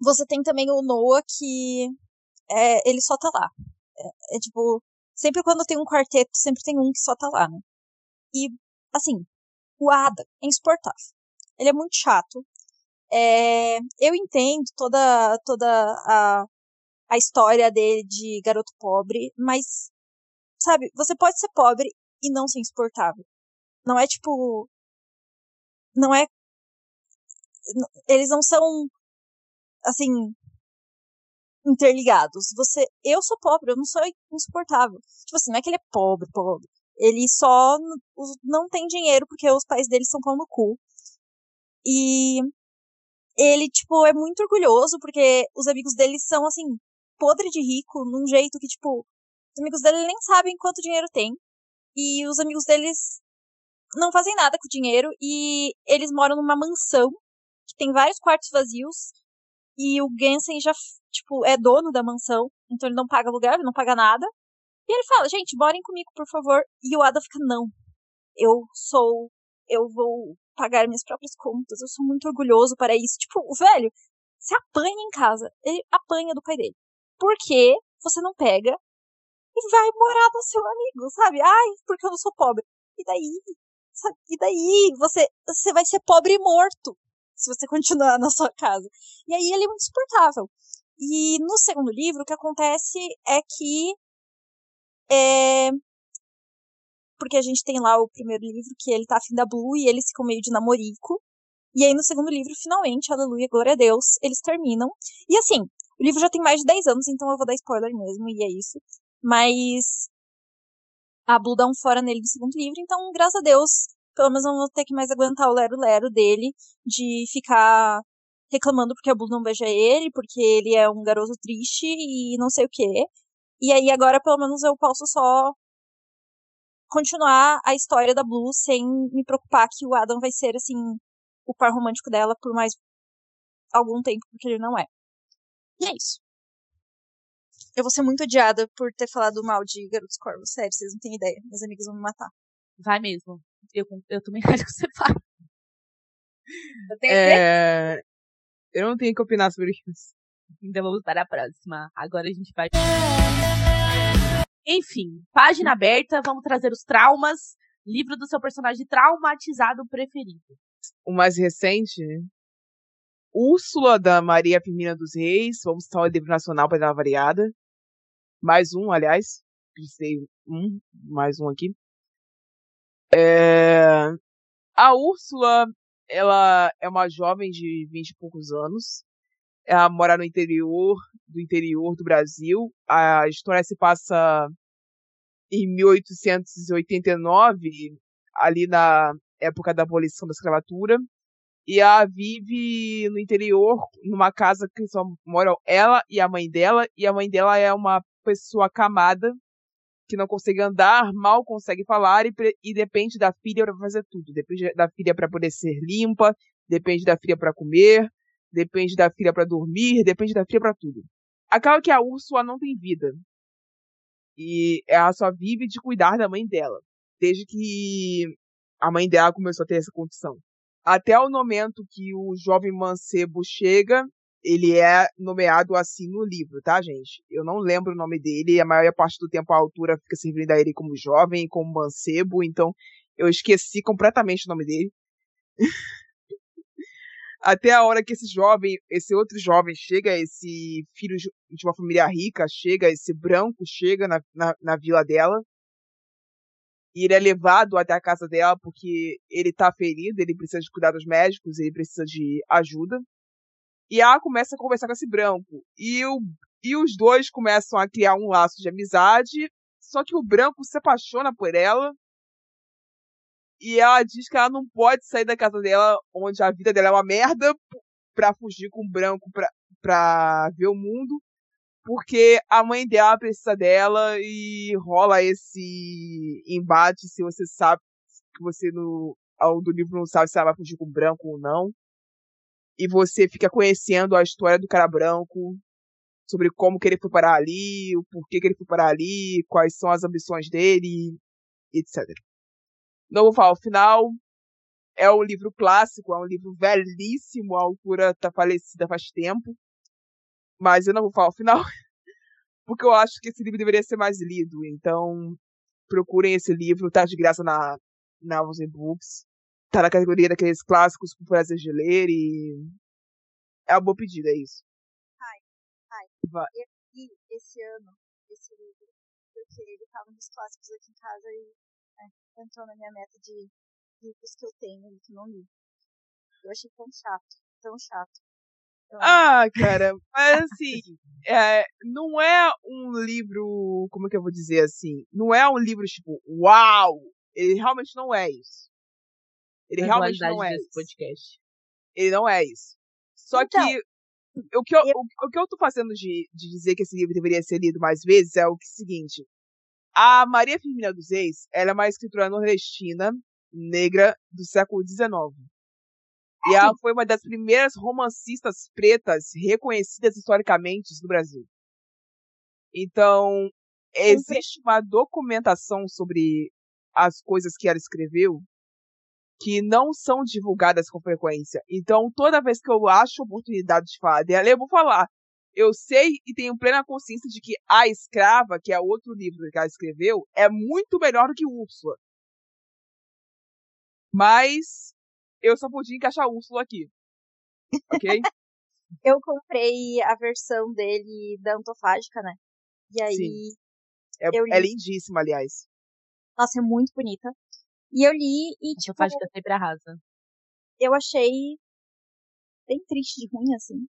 [0.00, 1.88] você tem também o Noah, que
[2.50, 3.50] é, ele só tá lá.
[3.98, 4.82] É, é, tipo,
[5.14, 7.58] sempre quando tem um quarteto, sempre tem um que só tá lá, né?
[8.34, 8.48] E,
[8.92, 9.24] assim,
[9.78, 10.98] o Ada é insuportável.
[11.58, 12.44] Ele é muito chato.
[13.12, 15.66] É, eu entendo toda, toda
[16.06, 16.44] a,
[17.10, 19.90] a história dele de garoto pobre, mas
[20.62, 21.88] sabe, você pode ser pobre
[22.22, 23.24] e não ser insuportável.
[23.86, 24.68] Não é tipo.
[25.94, 26.26] Não é.
[28.08, 28.88] Eles não são.
[29.84, 30.34] Assim.
[31.66, 32.52] Interligados.
[32.56, 32.84] Você.
[33.04, 34.02] Eu sou pobre, eu não sou
[34.32, 34.98] insuportável.
[35.26, 36.68] Tipo assim, não é que ele é pobre, pobre.
[37.02, 37.78] Ele só
[38.44, 40.78] não tem dinheiro porque os pais dele são pão no cu.
[41.84, 42.38] E
[43.36, 46.62] ele, tipo, é muito orgulhoso porque os amigos dele são, assim,
[47.18, 51.32] podre de rico, num jeito que, tipo, os amigos dele nem sabem quanto dinheiro tem.
[51.96, 53.20] E os amigos deles
[53.96, 55.08] não fazem nada com o dinheiro.
[55.20, 57.10] E eles moram numa mansão
[57.68, 59.12] que tem vários quartos vazios.
[59.76, 60.72] E o Gensen já,
[61.10, 62.48] tipo, é dono da mansão.
[62.70, 64.26] Então ele não paga aluguel, ele não paga nada.
[64.88, 66.62] E ele fala, gente, morem comigo, por favor.
[66.82, 67.66] E o Ada fica, não.
[68.36, 69.30] Eu sou.
[69.68, 71.80] Eu vou pagar minhas próprias contas.
[71.80, 73.16] Eu sou muito orgulhoso para isso.
[73.18, 73.90] Tipo, o velho
[74.38, 75.50] se apanha em casa.
[75.64, 76.74] Ele apanha do pai dele.
[77.18, 78.76] Por que você não pega
[79.56, 81.40] e vai morar no seu amigo, sabe?
[81.40, 82.64] Ai, porque eu não sou pobre.
[82.98, 83.42] E daí?
[83.92, 84.16] Sabe?
[84.30, 84.92] E daí?
[84.98, 86.96] Você, você vai ser pobre e morto
[87.36, 88.88] se você continuar na sua casa.
[89.28, 90.50] E aí ele é muito insuportável.
[90.98, 93.94] E no segundo livro, o que acontece é que.
[95.10, 95.70] É,
[97.18, 99.88] porque a gente tem lá o primeiro livro que ele tá afim da Blue e
[99.88, 101.22] eles ficam meio de namorico.
[101.74, 104.90] E aí no segundo livro, finalmente, aleluia, glória a Deus, eles terminam.
[105.28, 107.92] E assim, o livro já tem mais de 10 anos, então eu vou dar spoiler
[107.94, 108.80] mesmo, e é isso.
[109.22, 110.08] Mas
[111.26, 114.44] a Blue dá um fora nele no segundo livro, então, graças a Deus, pelo menos
[114.44, 116.52] não vou ter que mais aguentar o lero-lero dele
[116.84, 118.00] de ficar
[118.52, 122.50] reclamando porque a Blue não beija ele, porque ele é um garoto triste e não
[122.50, 123.06] sei o quê.
[123.62, 125.52] E aí agora pelo menos eu posso só
[126.88, 130.74] continuar a história da Blue sem me preocupar que o Adam vai ser assim
[131.46, 132.72] o par romântico dela por mais
[133.72, 134.84] algum tempo, porque ele não é.
[135.80, 136.20] E é isso.
[137.74, 140.52] Eu vou ser muito odiada por ter falado mal de Garotos Corvos.
[140.52, 141.40] Sério, vocês não têm ideia.
[141.44, 142.28] Meus amigos vão me matar.
[142.78, 143.40] Vai mesmo.
[143.72, 145.16] Eu, eu também acho que você fala.
[146.90, 147.12] Eu tenho.
[147.14, 148.02] É...
[148.74, 150.14] Eu não tenho que opinar sobre isso.
[150.62, 151.90] Então vamos para a próxima.
[151.96, 152.68] Agora a gente vai.
[154.66, 157.56] Enfim, página aberta, vamos trazer os traumas.
[157.84, 160.40] Livro do seu personagem traumatizado preferido.
[161.04, 162.00] O mais recente,
[163.34, 165.60] Úrsula, da Maria Firmina dos Reis.
[165.64, 167.50] Vamos citar o livro nacional para dar uma variada.
[168.40, 169.42] Mais um, aliás.
[169.74, 171.74] Pensei um, mais um aqui.
[173.14, 174.08] É...
[174.76, 175.66] A Úrsula,
[176.08, 179.04] ela é uma jovem de vinte e poucos anos.
[179.66, 180.96] Ela mora no interior
[181.28, 182.72] do interior do Brasil.
[182.88, 184.48] A história se passa
[185.50, 187.70] em 1889,
[188.36, 190.98] ali na época da abolição da escravatura.
[191.66, 196.86] E ela vive no interior, numa casa que só moram ela e a mãe dela.
[196.96, 199.32] E a mãe dela é uma pessoa acamada,
[200.08, 202.32] que não consegue andar, mal consegue falar e,
[202.62, 204.32] e depende da filha para fazer tudo.
[204.32, 206.34] Depende da filha para poder ser limpa,
[206.68, 208.10] depende da filha para comer,
[208.52, 211.02] depende da filha para dormir, depende da filha para tudo.
[211.50, 213.12] Acaba que a Úrsula não tem vida.
[214.36, 216.80] E ela só vive de cuidar da mãe dela,
[217.20, 218.26] desde que
[218.80, 220.38] a mãe dela começou a ter essa condição.
[220.84, 224.04] Até o momento que o jovem mancebo chega,
[224.42, 227.22] ele é nomeado assim no livro, tá, gente?
[227.30, 230.50] Eu não lembro o nome dele, a maior parte do tempo a altura fica servindo
[230.50, 232.74] a ele como jovem, como mancebo, então
[233.16, 234.92] eu esqueci completamente o nome dele.
[237.42, 242.06] Até a hora que esse jovem, esse outro jovem chega, esse filho de uma família
[242.06, 245.42] rica chega, esse branco chega na, na, na vila dela,
[246.94, 250.70] e ele é levado até a casa dela porque ele tá ferido, ele precisa de
[250.70, 253.00] cuidados médicos, ele precisa de ajuda.
[253.90, 255.64] E ela começa a conversar com esse branco.
[255.78, 256.20] E, o,
[256.62, 259.50] e os dois começam a criar um laço de amizade.
[259.80, 261.92] Só que o branco se apaixona por ela.
[263.62, 266.88] E ela diz que ela não pode sair da casa dela, onde a vida dela
[266.88, 267.54] é uma merda,
[268.14, 269.48] pra fugir com o branco pra,
[269.80, 271.22] pra ver o mundo
[271.84, 277.80] porque a mãe dela precisa dela e rola esse embate se você sabe
[278.36, 281.38] que você no ao do livro não sabe se ela vai fugir com branco ou
[281.38, 281.72] não.
[282.78, 285.56] E você fica conhecendo a história do cara branco,
[286.28, 289.76] sobre como que ele foi parar ali, o porquê que ele foi parar ali, quais
[289.76, 291.16] são as ambições dele,
[291.74, 292.06] etc.
[293.12, 294.10] Não vou falar o final.
[294.96, 299.54] É um livro clássico, é um livro velhíssimo, a autora tá falecida faz tempo.
[300.58, 301.58] Mas eu não vou falar o final,
[302.66, 304.64] porque eu acho que esse livro deveria ser mais lido.
[304.64, 305.36] Então,
[305.88, 307.76] procurem esse livro, tá de graça na,
[308.22, 309.26] na Amazon Books.
[309.70, 312.56] Tá na categoria daqueles clássicos com prazer de ler e.
[313.68, 314.62] É uma boa pedida, é isso.
[315.20, 315.38] Ai,
[315.90, 316.06] ai.
[316.30, 316.46] Vai.
[316.54, 317.92] Eu li esse ano
[318.30, 318.88] esse livro,
[319.34, 321.52] porque ele tava nos clássicos aqui em casa e
[322.38, 323.48] entrou na minha meta de
[324.02, 325.44] livros que eu tenho e que não li.
[326.44, 328.20] Eu achei tão chato, tão chato.
[329.00, 330.80] Ah, cara, mas assim,
[331.26, 335.04] é, não é um livro, como é que eu vou dizer assim?
[335.12, 336.98] Não é um livro tipo, uau!
[337.34, 338.70] Ele realmente não é isso.
[339.70, 340.68] Ele realmente não é isso.
[340.74, 341.40] podcast.
[341.94, 342.76] Ele não é isso.
[343.16, 343.82] Só Então, que
[344.56, 347.14] o que eu, o, o que eu tô fazendo de, de dizer que esse livro
[347.14, 349.24] deveria ser lido mais vezes é o seguinte.
[349.94, 353.12] A Maria Firmina dos Reis, ela é uma escritora nordestina,
[353.52, 355.10] negra, do século XIX.
[356.48, 361.46] E ela foi uma das primeiras romancistas pretas reconhecidas historicamente no Brasil.
[362.74, 363.48] Então,
[363.94, 366.50] existe uma documentação sobre
[366.94, 368.42] as coisas que ela escreveu
[369.40, 371.60] que não são divulgadas com frequência.
[371.68, 375.06] Então, toda vez que eu acho oportunidade de falar dela, eu vou falar.
[375.54, 379.58] Eu sei e tenho plena consciência de que A Escrava, que é outro livro que
[379.58, 381.96] ela escreveu, é muito melhor do que Úrsula.
[384.12, 384.94] Mas
[385.42, 386.88] eu só podia encaixar Úrsula aqui.
[387.92, 388.02] Ok?
[389.04, 392.34] eu comprei a versão dele da Antofágica, né?
[392.90, 393.56] E aí, Sim.
[394.20, 394.52] É, Eu li.
[394.52, 395.66] é lindíssima, aliás.
[396.38, 397.30] nossa, é muito bonita.
[397.92, 399.98] E eu li e, A tipo, fágica sempre arrasa.
[400.80, 401.58] eu achei
[402.66, 403.86] bem triste de ruim, assim.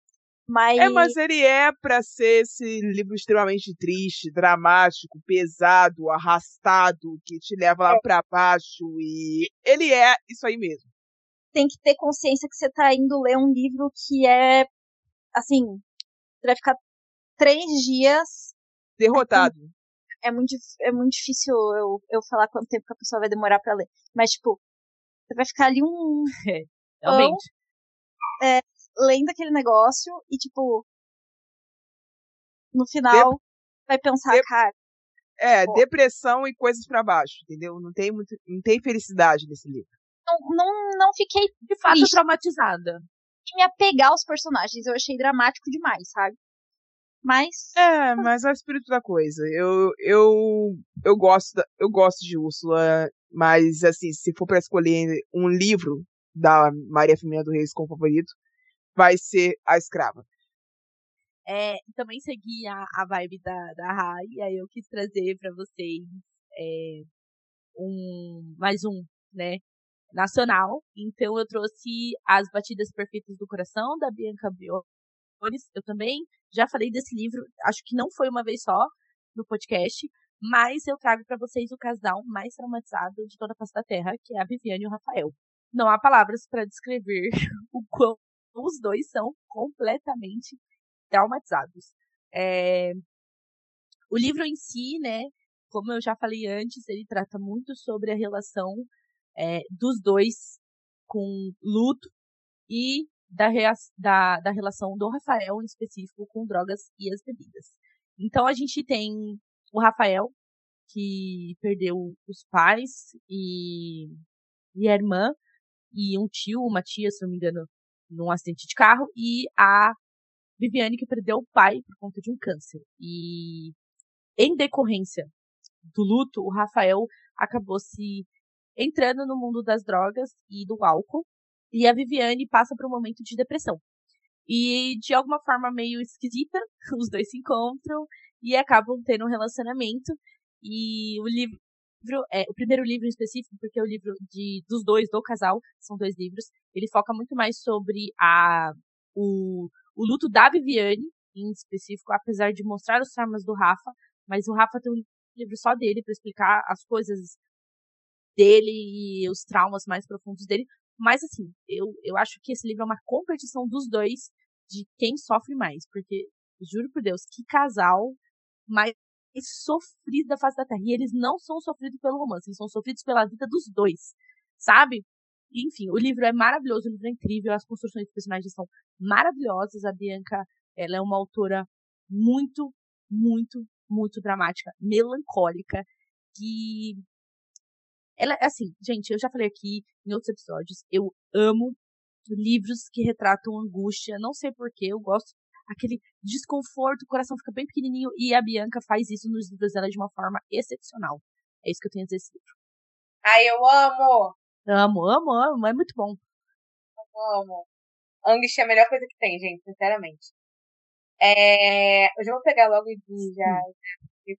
[0.50, 7.38] Mas, É, mas ele é pra ser esse livro extremamente triste, dramático, pesado, arrastado, que
[7.38, 10.90] te leva lá pra baixo e ele é isso aí mesmo.
[11.52, 14.66] tem que ter consciência que você tá indo ler um livro que é,
[15.34, 15.64] assim,
[16.40, 16.74] você vai ficar
[17.36, 18.52] três dias.
[18.98, 19.54] Derrotado.
[20.22, 23.60] É muito, é muito difícil eu, eu falar quanto tempo que a pessoa vai demorar
[23.60, 23.86] para ler.
[24.14, 24.60] Mas, tipo,
[25.28, 26.24] você vai ficar ali um.
[27.02, 27.50] É, realmente.
[28.42, 28.60] É,
[29.00, 30.84] lendo aquele negócio e, tipo,
[32.72, 33.38] no final, de...
[33.88, 34.42] vai pensar, de...
[34.42, 34.72] cara.
[35.38, 37.80] É, pô, depressão e coisas para baixo, entendeu?
[37.80, 39.88] Não tem, muito, não tem felicidade nesse livro.
[40.26, 42.12] Não, não, não fiquei, de fato, triste.
[42.12, 43.00] traumatizada.
[43.48, 44.86] E me apegar aos personagens.
[44.86, 46.36] Eu achei dramático demais, sabe?
[47.22, 47.74] Mas.
[47.76, 49.42] É, mas é o espírito da coisa.
[49.48, 55.20] Eu, eu, eu, gosto, da, eu gosto de Úrsula, mas, assim, se for para escolher
[55.34, 56.02] um livro
[56.34, 58.32] da Maria Firmina do Reis como favorito,
[58.96, 60.24] vai ser A Escrava.
[61.48, 65.52] É, também segui a, a vibe da, da Rai, e aí eu quis trazer para
[65.52, 66.04] vocês
[66.56, 67.02] é,
[67.76, 69.56] um mais um, né,
[70.12, 70.82] nacional.
[70.96, 75.70] Então eu trouxe As Batidas Perfeitas do Coração, da Bianca Briones.
[75.74, 76.20] Eu também
[76.52, 78.86] já falei desse livro, acho que não foi uma vez só
[79.34, 80.08] no podcast,
[80.40, 84.12] mas eu trago para vocês o casal mais traumatizado de toda a face da Terra,
[84.24, 85.32] que é a Viviane e o Rafael.
[85.72, 87.30] Não há palavras para descrever
[87.72, 88.16] o quão
[88.62, 90.58] os dois são completamente
[91.10, 91.92] traumatizados.
[92.34, 92.92] É...
[94.10, 95.24] O livro em si, né,
[95.70, 98.74] como eu já falei antes, ele trata muito sobre a relação
[99.38, 100.58] é, dos dois
[101.06, 102.10] com luto
[102.68, 103.48] e da,
[103.96, 107.72] da, da relação do Rafael em específico com drogas e as bebidas.
[108.18, 109.12] Então a gente tem
[109.72, 110.32] o Rafael,
[110.88, 114.08] que perdeu os pais e,
[114.74, 115.32] e a irmã,
[115.92, 117.66] e um tio, uma tia, se não me engano,
[118.10, 119.92] num acidente de carro, e a
[120.58, 122.80] Viviane, que perdeu o pai por conta de um câncer.
[123.00, 123.72] E
[124.38, 125.26] em decorrência
[125.94, 127.06] do luto, o Rafael
[127.36, 128.26] acabou se
[128.76, 131.24] entrando no mundo das drogas e do álcool,
[131.72, 133.80] e a Viviane passa por um momento de depressão.
[134.48, 136.58] E de alguma forma meio esquisita,
[136.98, 138.06] os dois se encontram
[138.42, 140.12] e acabam tendo um relacionamento.
[140.62, 141.58] E o livro,
[142.32, 145.60] é, o primeiro livro em específico, porque é o livro de, dos dois, do casal,
[145.78, 148.72] são dois livros, ele foca muito mais sobre a,
[149.14, 151.04] o, o luto da Viviane,
[151.36, 153.92] em específico, apesar de mostrar os traumas do Rafa,
[154.28, 155.02] mas o Rafa tem um
[155.36, 157.36] livro só dele para explicar as coisas
[158.36, 160.64] dele e os traumas mais profundos dele.
[160.98, 164.30] Mas assim, eu, eu acho que esse livro é uma competição dos dois
[164.68, 166.28] de quem sofre mais, porque
[166.60, 168.14] juro por Deus, que casal
[168.68, 168.92] mais
[169.40, 170.80] sofrido da face da Terra.
[170.82, 174.14] E eles não são sofridos pelo romance, eles são sofridos pela vida dos dois,
[174.58, 175.04] sabe?
[175.52, 178.66] Enfim, o livro é maravilhoso, o livro é incrível, as construções dos personagens são
[178.98, 179.84] maravilhosas.
[179.84, 180.44] A Bianca,
[180.76, 181.66] ela é uma autora
[182.08, 182.72] muito,
[183.10, 185.84] muito, muito dramática, melancólica,
[186.36, 186.94] que
[188.16, 191.74] ela, assim, gente, eu já falei aqui em outros episódios, eu amo
[192.28, 195.34] livros que retratam angústia, não sei porquê, eu gosto
[195.70, 199.88] aquele desconforto, o coração fica bem pequenininho e a Bianca faz isso nos livros dela
[199.88, 201.20] de uma forma excepcional.
[201.64, 202.54] É isso que eu tenho a dizer desse livro.
[203.24, 204.34] Ai, eu amo!
[204.66, 206.14] Amo, amo, amo, é muito bom.
[206.98, 207.66] Eu amo.
[208.26, 210.32] Angst é a melhor coisa que tem, gente, sinceramente.
[211.20, 213.60] É, eu já vou pegar logo de já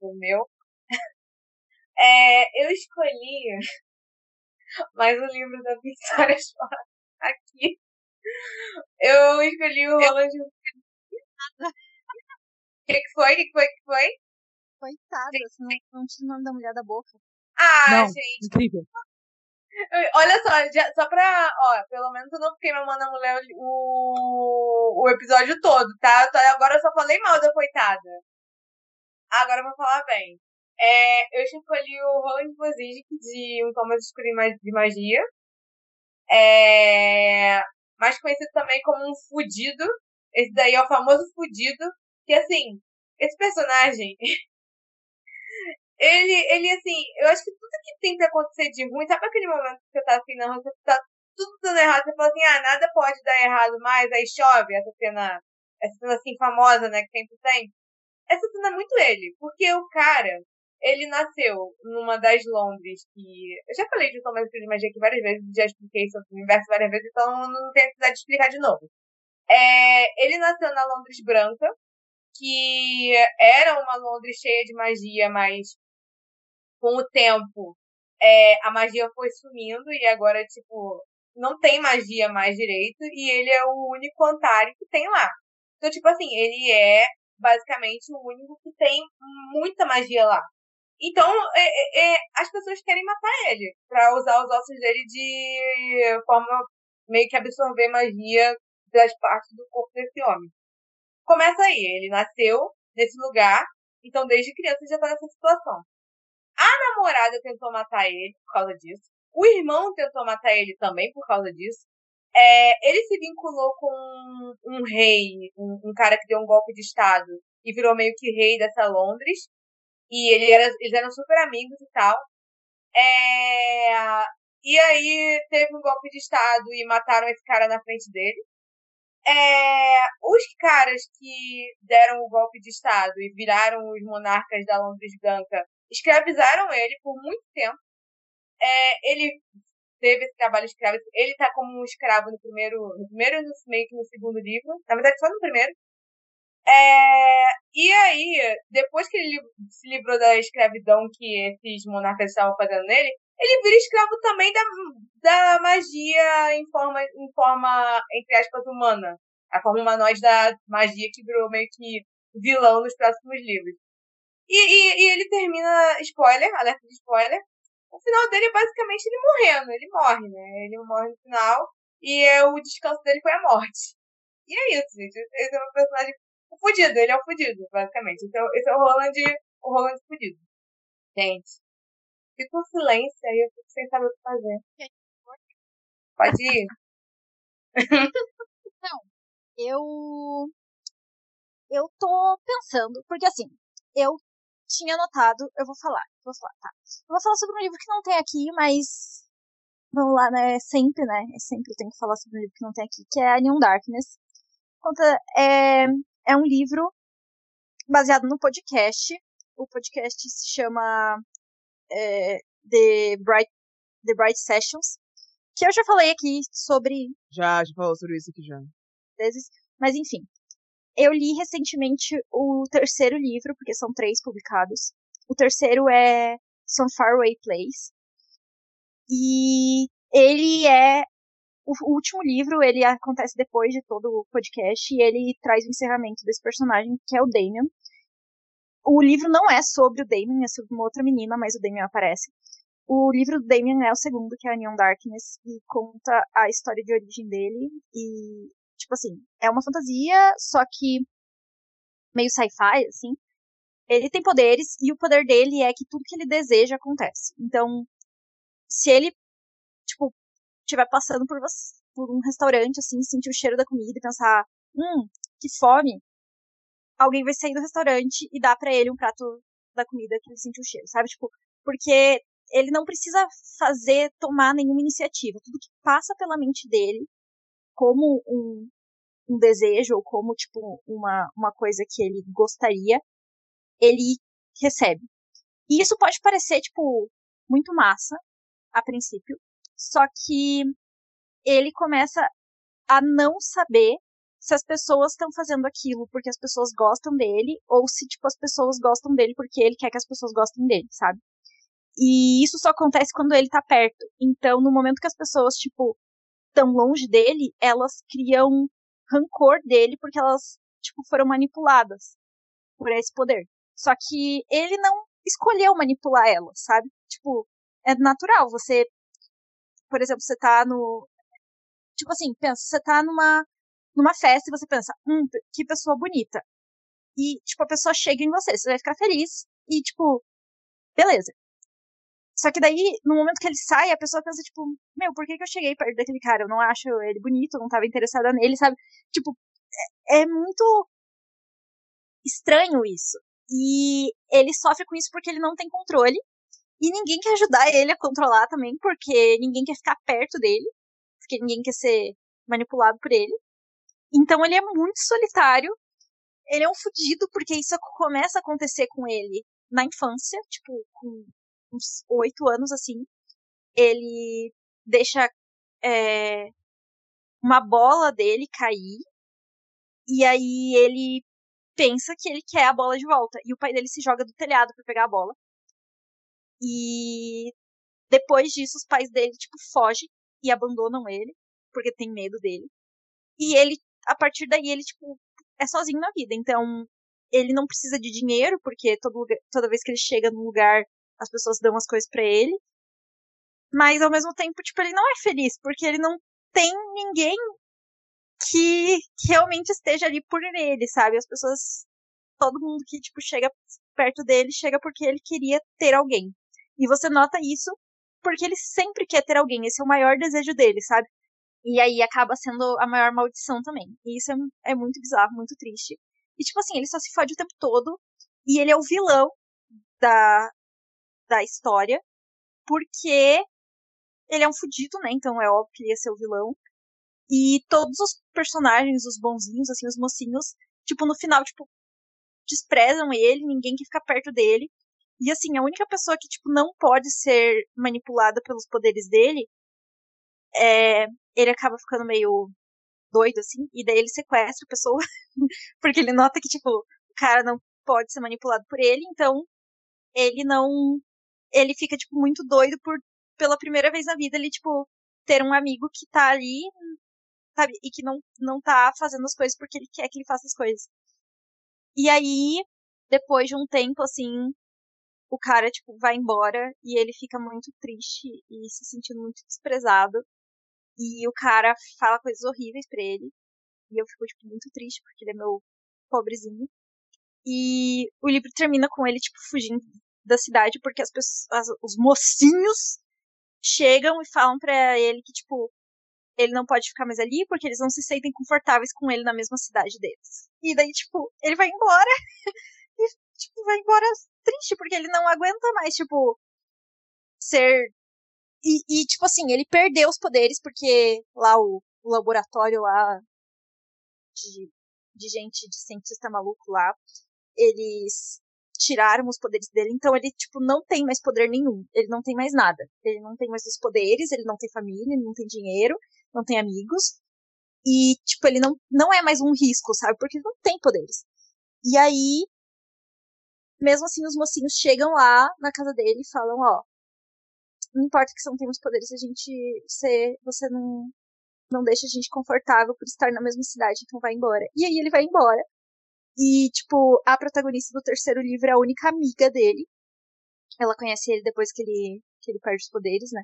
[0.02, 0.48] o meu.
[2.02, 3.58] É, eu escolhi
[4.94, 6.88] mais um livro da Victoria Schwartz
[7.20, 7.78] aqui.
[9.00, 10.30] Eu escolhi o Roland
[11.61, 11.72] o
[12.86, 13.32] que, que foi?
[13.32, 13.66] O que, que foi?
[13.66, 14.09] que foi?
[14.80, 17.11] Coitada, você não, não tinha o nome da mulher da boca.
[17.59, 18.47] Ah, não, gente.
[18.47, 18.82] Incrível.
[20.14, 21.51] Olha só, já, só pra.
[21.62, 26.28] Ó, pelo menos eu não fiquei mamando a mulher o, o episódio todo, tá?
[26.55, 28.11] Agora eu só falei mal da coitada.
[29.30, 30.41] Agora eu vou falar bem.
[30.80, 34.26] É, eu escolhi o Roland Vozic de Um Thomas Escuro
[34.62, 35.22] de Magia.
[36.30, 37.61] É,
[37.99, 39.84] mais conhecido também como um fudido.
[40.34, 41.84] Esse daí é o famoso fudido.
[42.26, 42.80] Que assim,
[43.18, 44.16] esse personagem.
[45.98, 49.46] ele, ele, assim, eu acho que tudo que tem pra acontecer de ruim, sabe aquele
[49.48, 50.98] momento que você tá assim rua, você tá
[51.36, 54.90] tudo dando errado, você fala assim, ah, nada pode dar errado mais, aí chove, essa
[54.98, 55.40] cena,
[55.82, 57.72] essa cena assim famosa, né, que sempre tem.
[58.30, 60.30] Essa cena é muito ele, porque o cara,
[60.82, 63.56] ele nasceu numa das Londres que.
[63.68, 66.66] Eu já falei de Thomas de Magia aqui várias vezes, já expliquei sobre o universo
[66.68, 68.90] várias vezes, então não tenho necessidade de explicar de novo.
[69.51, 71.66] É, ele nasceu na Londres Branca,
[72.36, 75.76] que era uma Londres cheia de magia, mas
[76.80, 77.76] com o tempo
[78.22, 81.05] é, a magia foi sumindo e agora, tipo,
[81.36, 85.28] não tem magia mais direito e ele é o único Antari que tem lá.
[85.78, 87.05] Então, tipo assim, ele é
[87.38, 89.01] basicamente o único que tem
[89.53, 90.42] muita magia lá.
[91.03, 91.26] Então,
[91.57, 96.64] é, é, é, as pessoas querem matar ele para usar os ossos dele de forma
[97.09, 98.55] meio que absorver magia
[98.93, 100.51] das partes do corpo desse homem.
[101.24, 103.64] Começa aí, ele nasceu nesse lugar,
[104.05, 105.82] então desde criança já tá nessa situação.
[106.59, 109.11] A namorada tentou matar ele por causa disso.
[109.32, 111.86] O irmão tentou matar ele também por causa disso.
[112.34, 116.72] É, ele se vinculou com um, um rei, um, um, cara que deu um golpe
[116.72, 117.30] de estado
[117.64, 119.49] e virou meio que rei dessa Londres.
[120.11, 122.16] E ele era, eles eram super amigos e tal.
[122.95, 124.24] É,
[124.64, 128.45] e aí teve um golpe de estado e mataram esse cara na frente dele.
[129.30, 135.12] É, os caras que deram o golpe de estado e viraram os monarcas da Londres
[135.20, 137.78] Branca escravizaram ele por muito tempo.
[138.62, 139.40] É, ele
[140.00, 140.98] teve esse trabalho escravo.
[141.14, 144.82] Ele tá como um escravo no primeiro, no primeiro e meio que no segundo livro.
[144.88, 145.72] Na verdade, só no primeiro.
[146.66, 152.84] É, e aí, depois que ele se livrou da escravidão que esses monarcas estavam fazendo
[152.86, 153.10] nele,
[153.41, 154.62] ele vira escravo também da,
[155.22, 159.16] da magia em forma, em forma, entre aspas, humana.
[159.53, 162.03] A forma humanoide da magia que virou meio que
[162.34, 163.74] vilão nos próximos livros.
[164.49, 167.41] E, e, e ele termina, spoiler, alerta de spoiler,
[167.91, 169.72] o final dele é basicamente ele morrendo.
[169.72, 170.66] Ele morre, né?
[170.66, 171.68] Ele morre no final.
[172.03, 173.95] E é, o descanso dele foi a morte.
[174.49, 175.18] E é isso, gente.
[175.34, 176.14] Esse é um personagem
[176.51, 178.24] o fudido, ele é o fudido, basicamente.
[178.24, 179.12] Esse é, esse é o Roland,
[179.62, 180.38] o Roland fudido.
[181.16, 181.61] Gente.
[182.41, 184.59] Fica um silêncio aí, eu fico sem saber o que fazer.
[186.16, 186.66] Pode ir.
[188.82, 189.01] Não,
[189.59, 190.51] eu.
[191.70, 193.45] Eu tô pensando, porque assim,
[193.95, 194.16] eu
[194.66, 196.70] tinha anotado, eu vou falar, vou falar, tá.
[197.09, 199.28] Eu vou falar sobre um livro que não tem aqui, mas
[199.93, 202.55] vamos lá, né, é sempre, né, é sempre eu tenho que falar sobre um livro
[202.57, 204.18] que não tem aqui, que é A Neon Darkness.
[204.80, 205.84] Conta, é,
[206.26, 206.93] é um livro
[207.88, 209.14] baseado no podcast,
[209.57, 211.20] o podcast se chama
[211.93, 212.38] é,
[212.70, 213.51] The, Bright,
[214.07, 214.99] The Bright Sessions,
[215.57, 217.09] que eu já falei aqui sobre...
[217.30, 218.61] Já, já falou sobre isso aqui já.
[219.78, 220.26] Mas enfim,
[220.97, 224.93] eu li recentemente o terceiro livro, porque são três publicados.
[225.28, 226.36] O terceiro é
[226.66, 227.93] Some Faraway Place.
[229.09, 231.03] E ele é
[231.66, 236.24] o último livro, ele acontece depois de todo o podcast e ele traz o encerramento
[236.24, 237.70] desse personagem, que é o Damien.
[238.93, 241.84] O livro não é sobre o Damien, é sobre uma outra menina, mas o Damien
[241.84, 242.28] aparece.
[242.88, 246.49] O livro do Damien é o segundo, que é a Neon Darkness, e conta a
[246.49, 249.11] história de origem dele e tipo assim,
[249.41, 251.07] é uma fantasia, só que
[252.12, 253.14] meio sci-fi, assim.
[253.88, 257.32] Ele tem poderes e o poder dele é que tudo que ele deseja acontece.
[257.38, 257.84] Então,
[258.68, 259.12] se ele,
[259.86, 260.12] tipo,
[260.66, 264.45] estiver passando por, você, por um restaurante, assim, sentir o cheiro da comida e pensar,
[264.74, 265.07] hum,
[265.41, 266.01] que fome,
[267.01, 269.42] alguém vai sair do restaurante e dar para ele um prato
[269.74, 271.09] da comida que ele sentiu o cheiro, sabe?
[271.09, 271.30] Tipo,
[271.64, 272.20] porque
[272.53, 273.26] ele não precisa
[273.59, 275.38] fazer, tomar nenhuma iniciativa.
[275.42, 277.07] Tudo que passa pela mente dele,
[277.74, 278.68] como um,
[279.30, 283.01] um desejo ou como, tipo, uma, uma coisa que ele gostaria,
[283.80, 284.18] ele
[284.61, 285.03] recebe.
[285.70, 287.09] E isso pode parecer, tipo,
[287.48, 288.16] muito massa,
[288.72, 289.38] a princípio,
[289.76, 290.62] só que
[291.44, 292.28] ele começa
[292.88, 293.96] a não saber
[294.41, 298.36] se as pessoas estão fazendo aquilo porque as pessoas gostam dele ou se, tipo, as
[298.36, 301.20] pessoas gostam dele porque ele quer que as pessoas gostem dele, sabe?
[301.99, 304.07] E isso só acontece quando ele tá perto.
[304.20, 305.97] Então, no momento que as pessoas, tipo,
[306.55, 308.66] tão longe dele, elas criam
[309.11, 312.16] rancor dele porque elas, tipo, foram manipuladas
[312.78, 313.45] por esse poder.
[313.76, 316.88] Só que ele não escolheu manipular elas, sabe?
[317.09, 317.47] Tipo,
[317.86, 318.49] é natural.
[318.51, 318.86] Você,
[319.91, 321.09] por exemplo, você tá no.
[321.97, 323.45] Tipo assim, pensa, você tá numa,
[323.97, 326.43] numa festa e você pensa, hum, que pessoa bonita.
[327.18, 330.22] E, tipo, a pessoa chega em você, você vai ficar feliz e, tipo,
[330.97, 331.32] beleza.
[332.36, 334.64] Só que daí, no momento que ele sai, a pessoa pensa, tipo,
[334.97, 336.45] meu, por que, que eu cheguei perto daquele cara?
[336.45, 338.76] Eu não acho ele bonito, não tava interessada nele, sabe?
[339.12, 339.36] Tipo,
[340.09, 340.88] é, é muito
[342.24, 343.18] estranho isso.
[343.51, 346.16] E ele sofre com isso porque ele não tem controle.
[346.80, 350.66] E ninguém quer ajudar ele a controlar também, porque ninguém quer ficar perto dele.
[351.20, 352.14] Porque ninguém quer ser
[352.49, 353.32] manipulado por ele.
[354.14, 355.74] Então ele é muito solitário.
[356.48, 361.24] Ele é um fudido, porque isso começa a acontecer com ele na infância, tipo, com
[361.72, 363.04] uns oito anos assim,
[363.76, 364.52] ele
[364.84, 365.28] deixa
[365.84, 366.48] é,
[367.42, 368.98] uma bola dele cair
[370.08, 371.24] e aí ele
[371.76, 374.32] pensa que ele quer a bola de volta e o pai dele se joga do
[374.34, 375.34] telhado para pegar a bola.
[376.62, 377.52] E
[378.11, 380.08] depois disso os pais dele tipo fogem
[380.42, 381.34] e abandonam ele
[381.72, 382.68] porque tem medo dele.
[383.38, 383.76] E ele
[384.07, 385.18] a partir daí ele tipo
[385.59, 386.86] é sozinho na vida então
[387.32, 390.84] ele não precisa de dinheiro porque todo, toda vez que ele chega num lugar
[391.20, 392.57] as pessoas dão as coisas para ele.
[393.72, 396.16] Mas ao mesmo tempo, tipo, ele não é feliz, porque ele não
[396.53, 397.36] tem ninguém
[398.48, 401.16] que, que realmente esteja ali por ele, sabe?
[401.16, 401.86] As pessoas,
[402.38, 403.51] todo mundo que, tipo, chega
[403.94, 406.32] perto dele, chega porque ele queria ter alguém.
[406.78, 407.70] E você nota isso
[408.22, 411.09] porque ele sempre quer ter alguém, esse é o maior desejo dele, sabe?
[411.64, 413.86] E aí acaba sendo a maior maldição também.
[414.04, 415.98] E isso é, é muito bizarro, muito triste.
[416.38, 417.98] E tipo assim, ele só se fode o tempo todo.
[418.46, 419.30] E ele é o vilão
[420.00, 420.50] da,
[421.28, 422.00] da história.
[422.66, 423.42] Porque
[424.30, 425.11] ele é um fudido, né?
[425.12, 426.56] Então é óbvio que ele ia ser o vilão.
[427.30, 430.54] E todos os personagens, os bonzinhos, assim, os mocinhos,
[430.86, 431.68] tipo, no final, tipo,
[432.48, 434.68] desprezam ele, ninguém quer ficar perto dele.
[435.20, 439.46] E assim, a única pessoa que, tipo, não pode ser manipulada pelos poderes dele,
[440.56, 441.06] é,
[441.36, 442.50] ele acaba ficando meio
[443.12, 444.98] doido, assim, e daí ele sequestra a pessoa,
[445.80, 449.44] porque ele nota que, tipo, o cara não pode ser manipulado por ele, então
[450.14, 451.00] ele não.
[451.52, 452.96] Ele fica, tipo, muito doido por,
[453.38, 454.88] pela primeira vez na vida, ele, tipo,
[455.26, 456.60] ter um amigo que tá ali,
[457.56, 460.46] sabe, e que não, não tá fazendo as coisas porque ele quer que ele faça
[460.46, 460.88] as coisas.
[461.96, 462.62] E aí,
[463.10, 464.52] depois de um tempo, assim,
[465.30, 470.18] o cara, tipo, vai embora e ele fica muito triste e se sentindo muito desprezado.
[470.99, 473.30] E o cara fala coisas horríveis para ele.
[473.91, 475.62] E eu fico, tipo, muito triste porque ele é meu
[476.11, 476.68] pobrezinho.
[477.47, 479.80] E o livro termina com ele, tipo, fugindo
[480.24, 482.99] da cidade porque as pessoas, as, os mocinhos
[483.64, 485.72] chegam e falam para ele que, tipo,
[486.38, 489.34] ele não pode ficar mais ali porque eles não se sentem confortáveis com ele na
[489.34, 490.49] mesma cidade deles.
[490.62, 492.11] E daí, tipo, ele vai embora
[492.99, 494.07] e, tipo, vai embora
[494.45, 496.38] triste, porque ele não aguenta mais, tipo,
[497.41, 497.93] ser.
[498.64, 503.20] E, e tipo assim, ele perdeu os poderes porque lá o, o laboratório lá
[504.34, 504.70] de,
[505.14, 506.94] de gente, de cientista maluco lá,
[507.56, 508.40] eles
[508.78, 511.84] tiraram os poderes dele, então ele, tipo, não tem mais poder nenhum.
[511.94, 512.82] Ele não tem mais nada.
[513.04, 515.96] Ele não tem mais os poderes, ele não tem família, ele não tem dinheiro,
[516.34, 517.20] não tem amigos.
[517.86, 520.16] E, tipo, ele não, não é mais um risco, sabe?
[520.18, 521.24] Porque ele não tem poderes.
[521.84, 522.46] E aí,
[523.80, 526.82] mesmo assim, os mocinhos chegam lá na casa dele e falam, ó,
[527.95, 531.11] não importa que você não tenha os poderes, a gente, você, você não,
[531.72, 534.64] não deixa a gente confortável por estar na mesma cidade, então vai embora.
[534.76, 535.62] E aí ele vai embora.
[536.38, 539.86] E, tipo, a protagonista do terceiro livro é a única amiga dele.
[540.80, 543.43] Ela conhece ele depois que ele, que ele perde os poderes, né?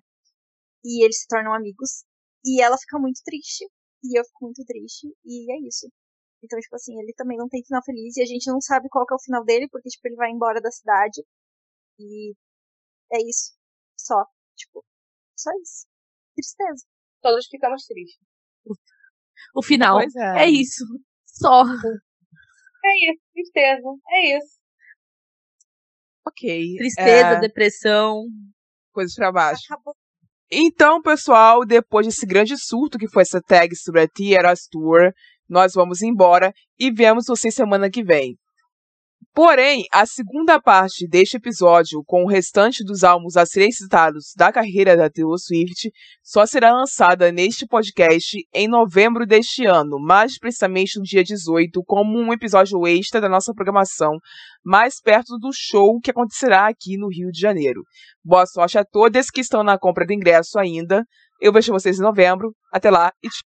[0.85, 2.05] E eles se tornam amigos.
[2.45, 3.65] E ela fica muito triste.
[4.05, 5.09] E eu fico muito triste.
[5.25, 5.89] E é isso.
[6.43, 9.07] Então, tipo assim, ele também não tem final feliz e a gente não sabe qual
[9.07, 11.23] que é o final dele, porque, tipo, ele vai embora da cidade.
[11.99, 12.35] E
[13.13, 13.55] é isso.
[13.99, 14.27] Só.
[14.57, 14.85] Tipo,
[15.37, 15.87] só isso.
[16.35, 16.85] Tristeza.
[17.23, 18.21] Todos ficamos tristes.
[19.55, 20.01] O final.
[20.01, 20.45] é.
[20.45, 20.85] É isso.
[21.25, 21.63] Só.
[21.63, 23.89] É isso, tristeza.
[24.11, 24.57] É isso.
[26.27, 26.77] Ok.
[26.77, 28.25] Tristeza, é, depressão.
[28.93, 29.63] coisas pra baixo.
[29.71, 29.95] Acabou.
[30.51, 35.13] Então, pessoal, depois desse grande surto que foi essa tag sobre a Tierras Tour,
[35.49, 38.37] nós vamos embora e vemos vocês semana que vem.
[39.37, 44.51] Porém, a segunda parte deste episódio, com o restante dos álbuns a serem citados da
[44.51, 50.99] carreira da Taylor Swift, só será lançada neste podcast em novembro deste ano, mais precisamente
[50.99, 54.12] no dia 18, como um episódio extra da nossa programação,
[54.64, 57.82] mais perto do show que acontecerá aqui no Rio de Janeiro.
[58.24, 61.05] Boa sorte a todas que estão na compra do ingresso ainda.
[61.39, 62.55] Eu vejo vocês em novembro.
[62.72, 63.56] Até lá e tchau.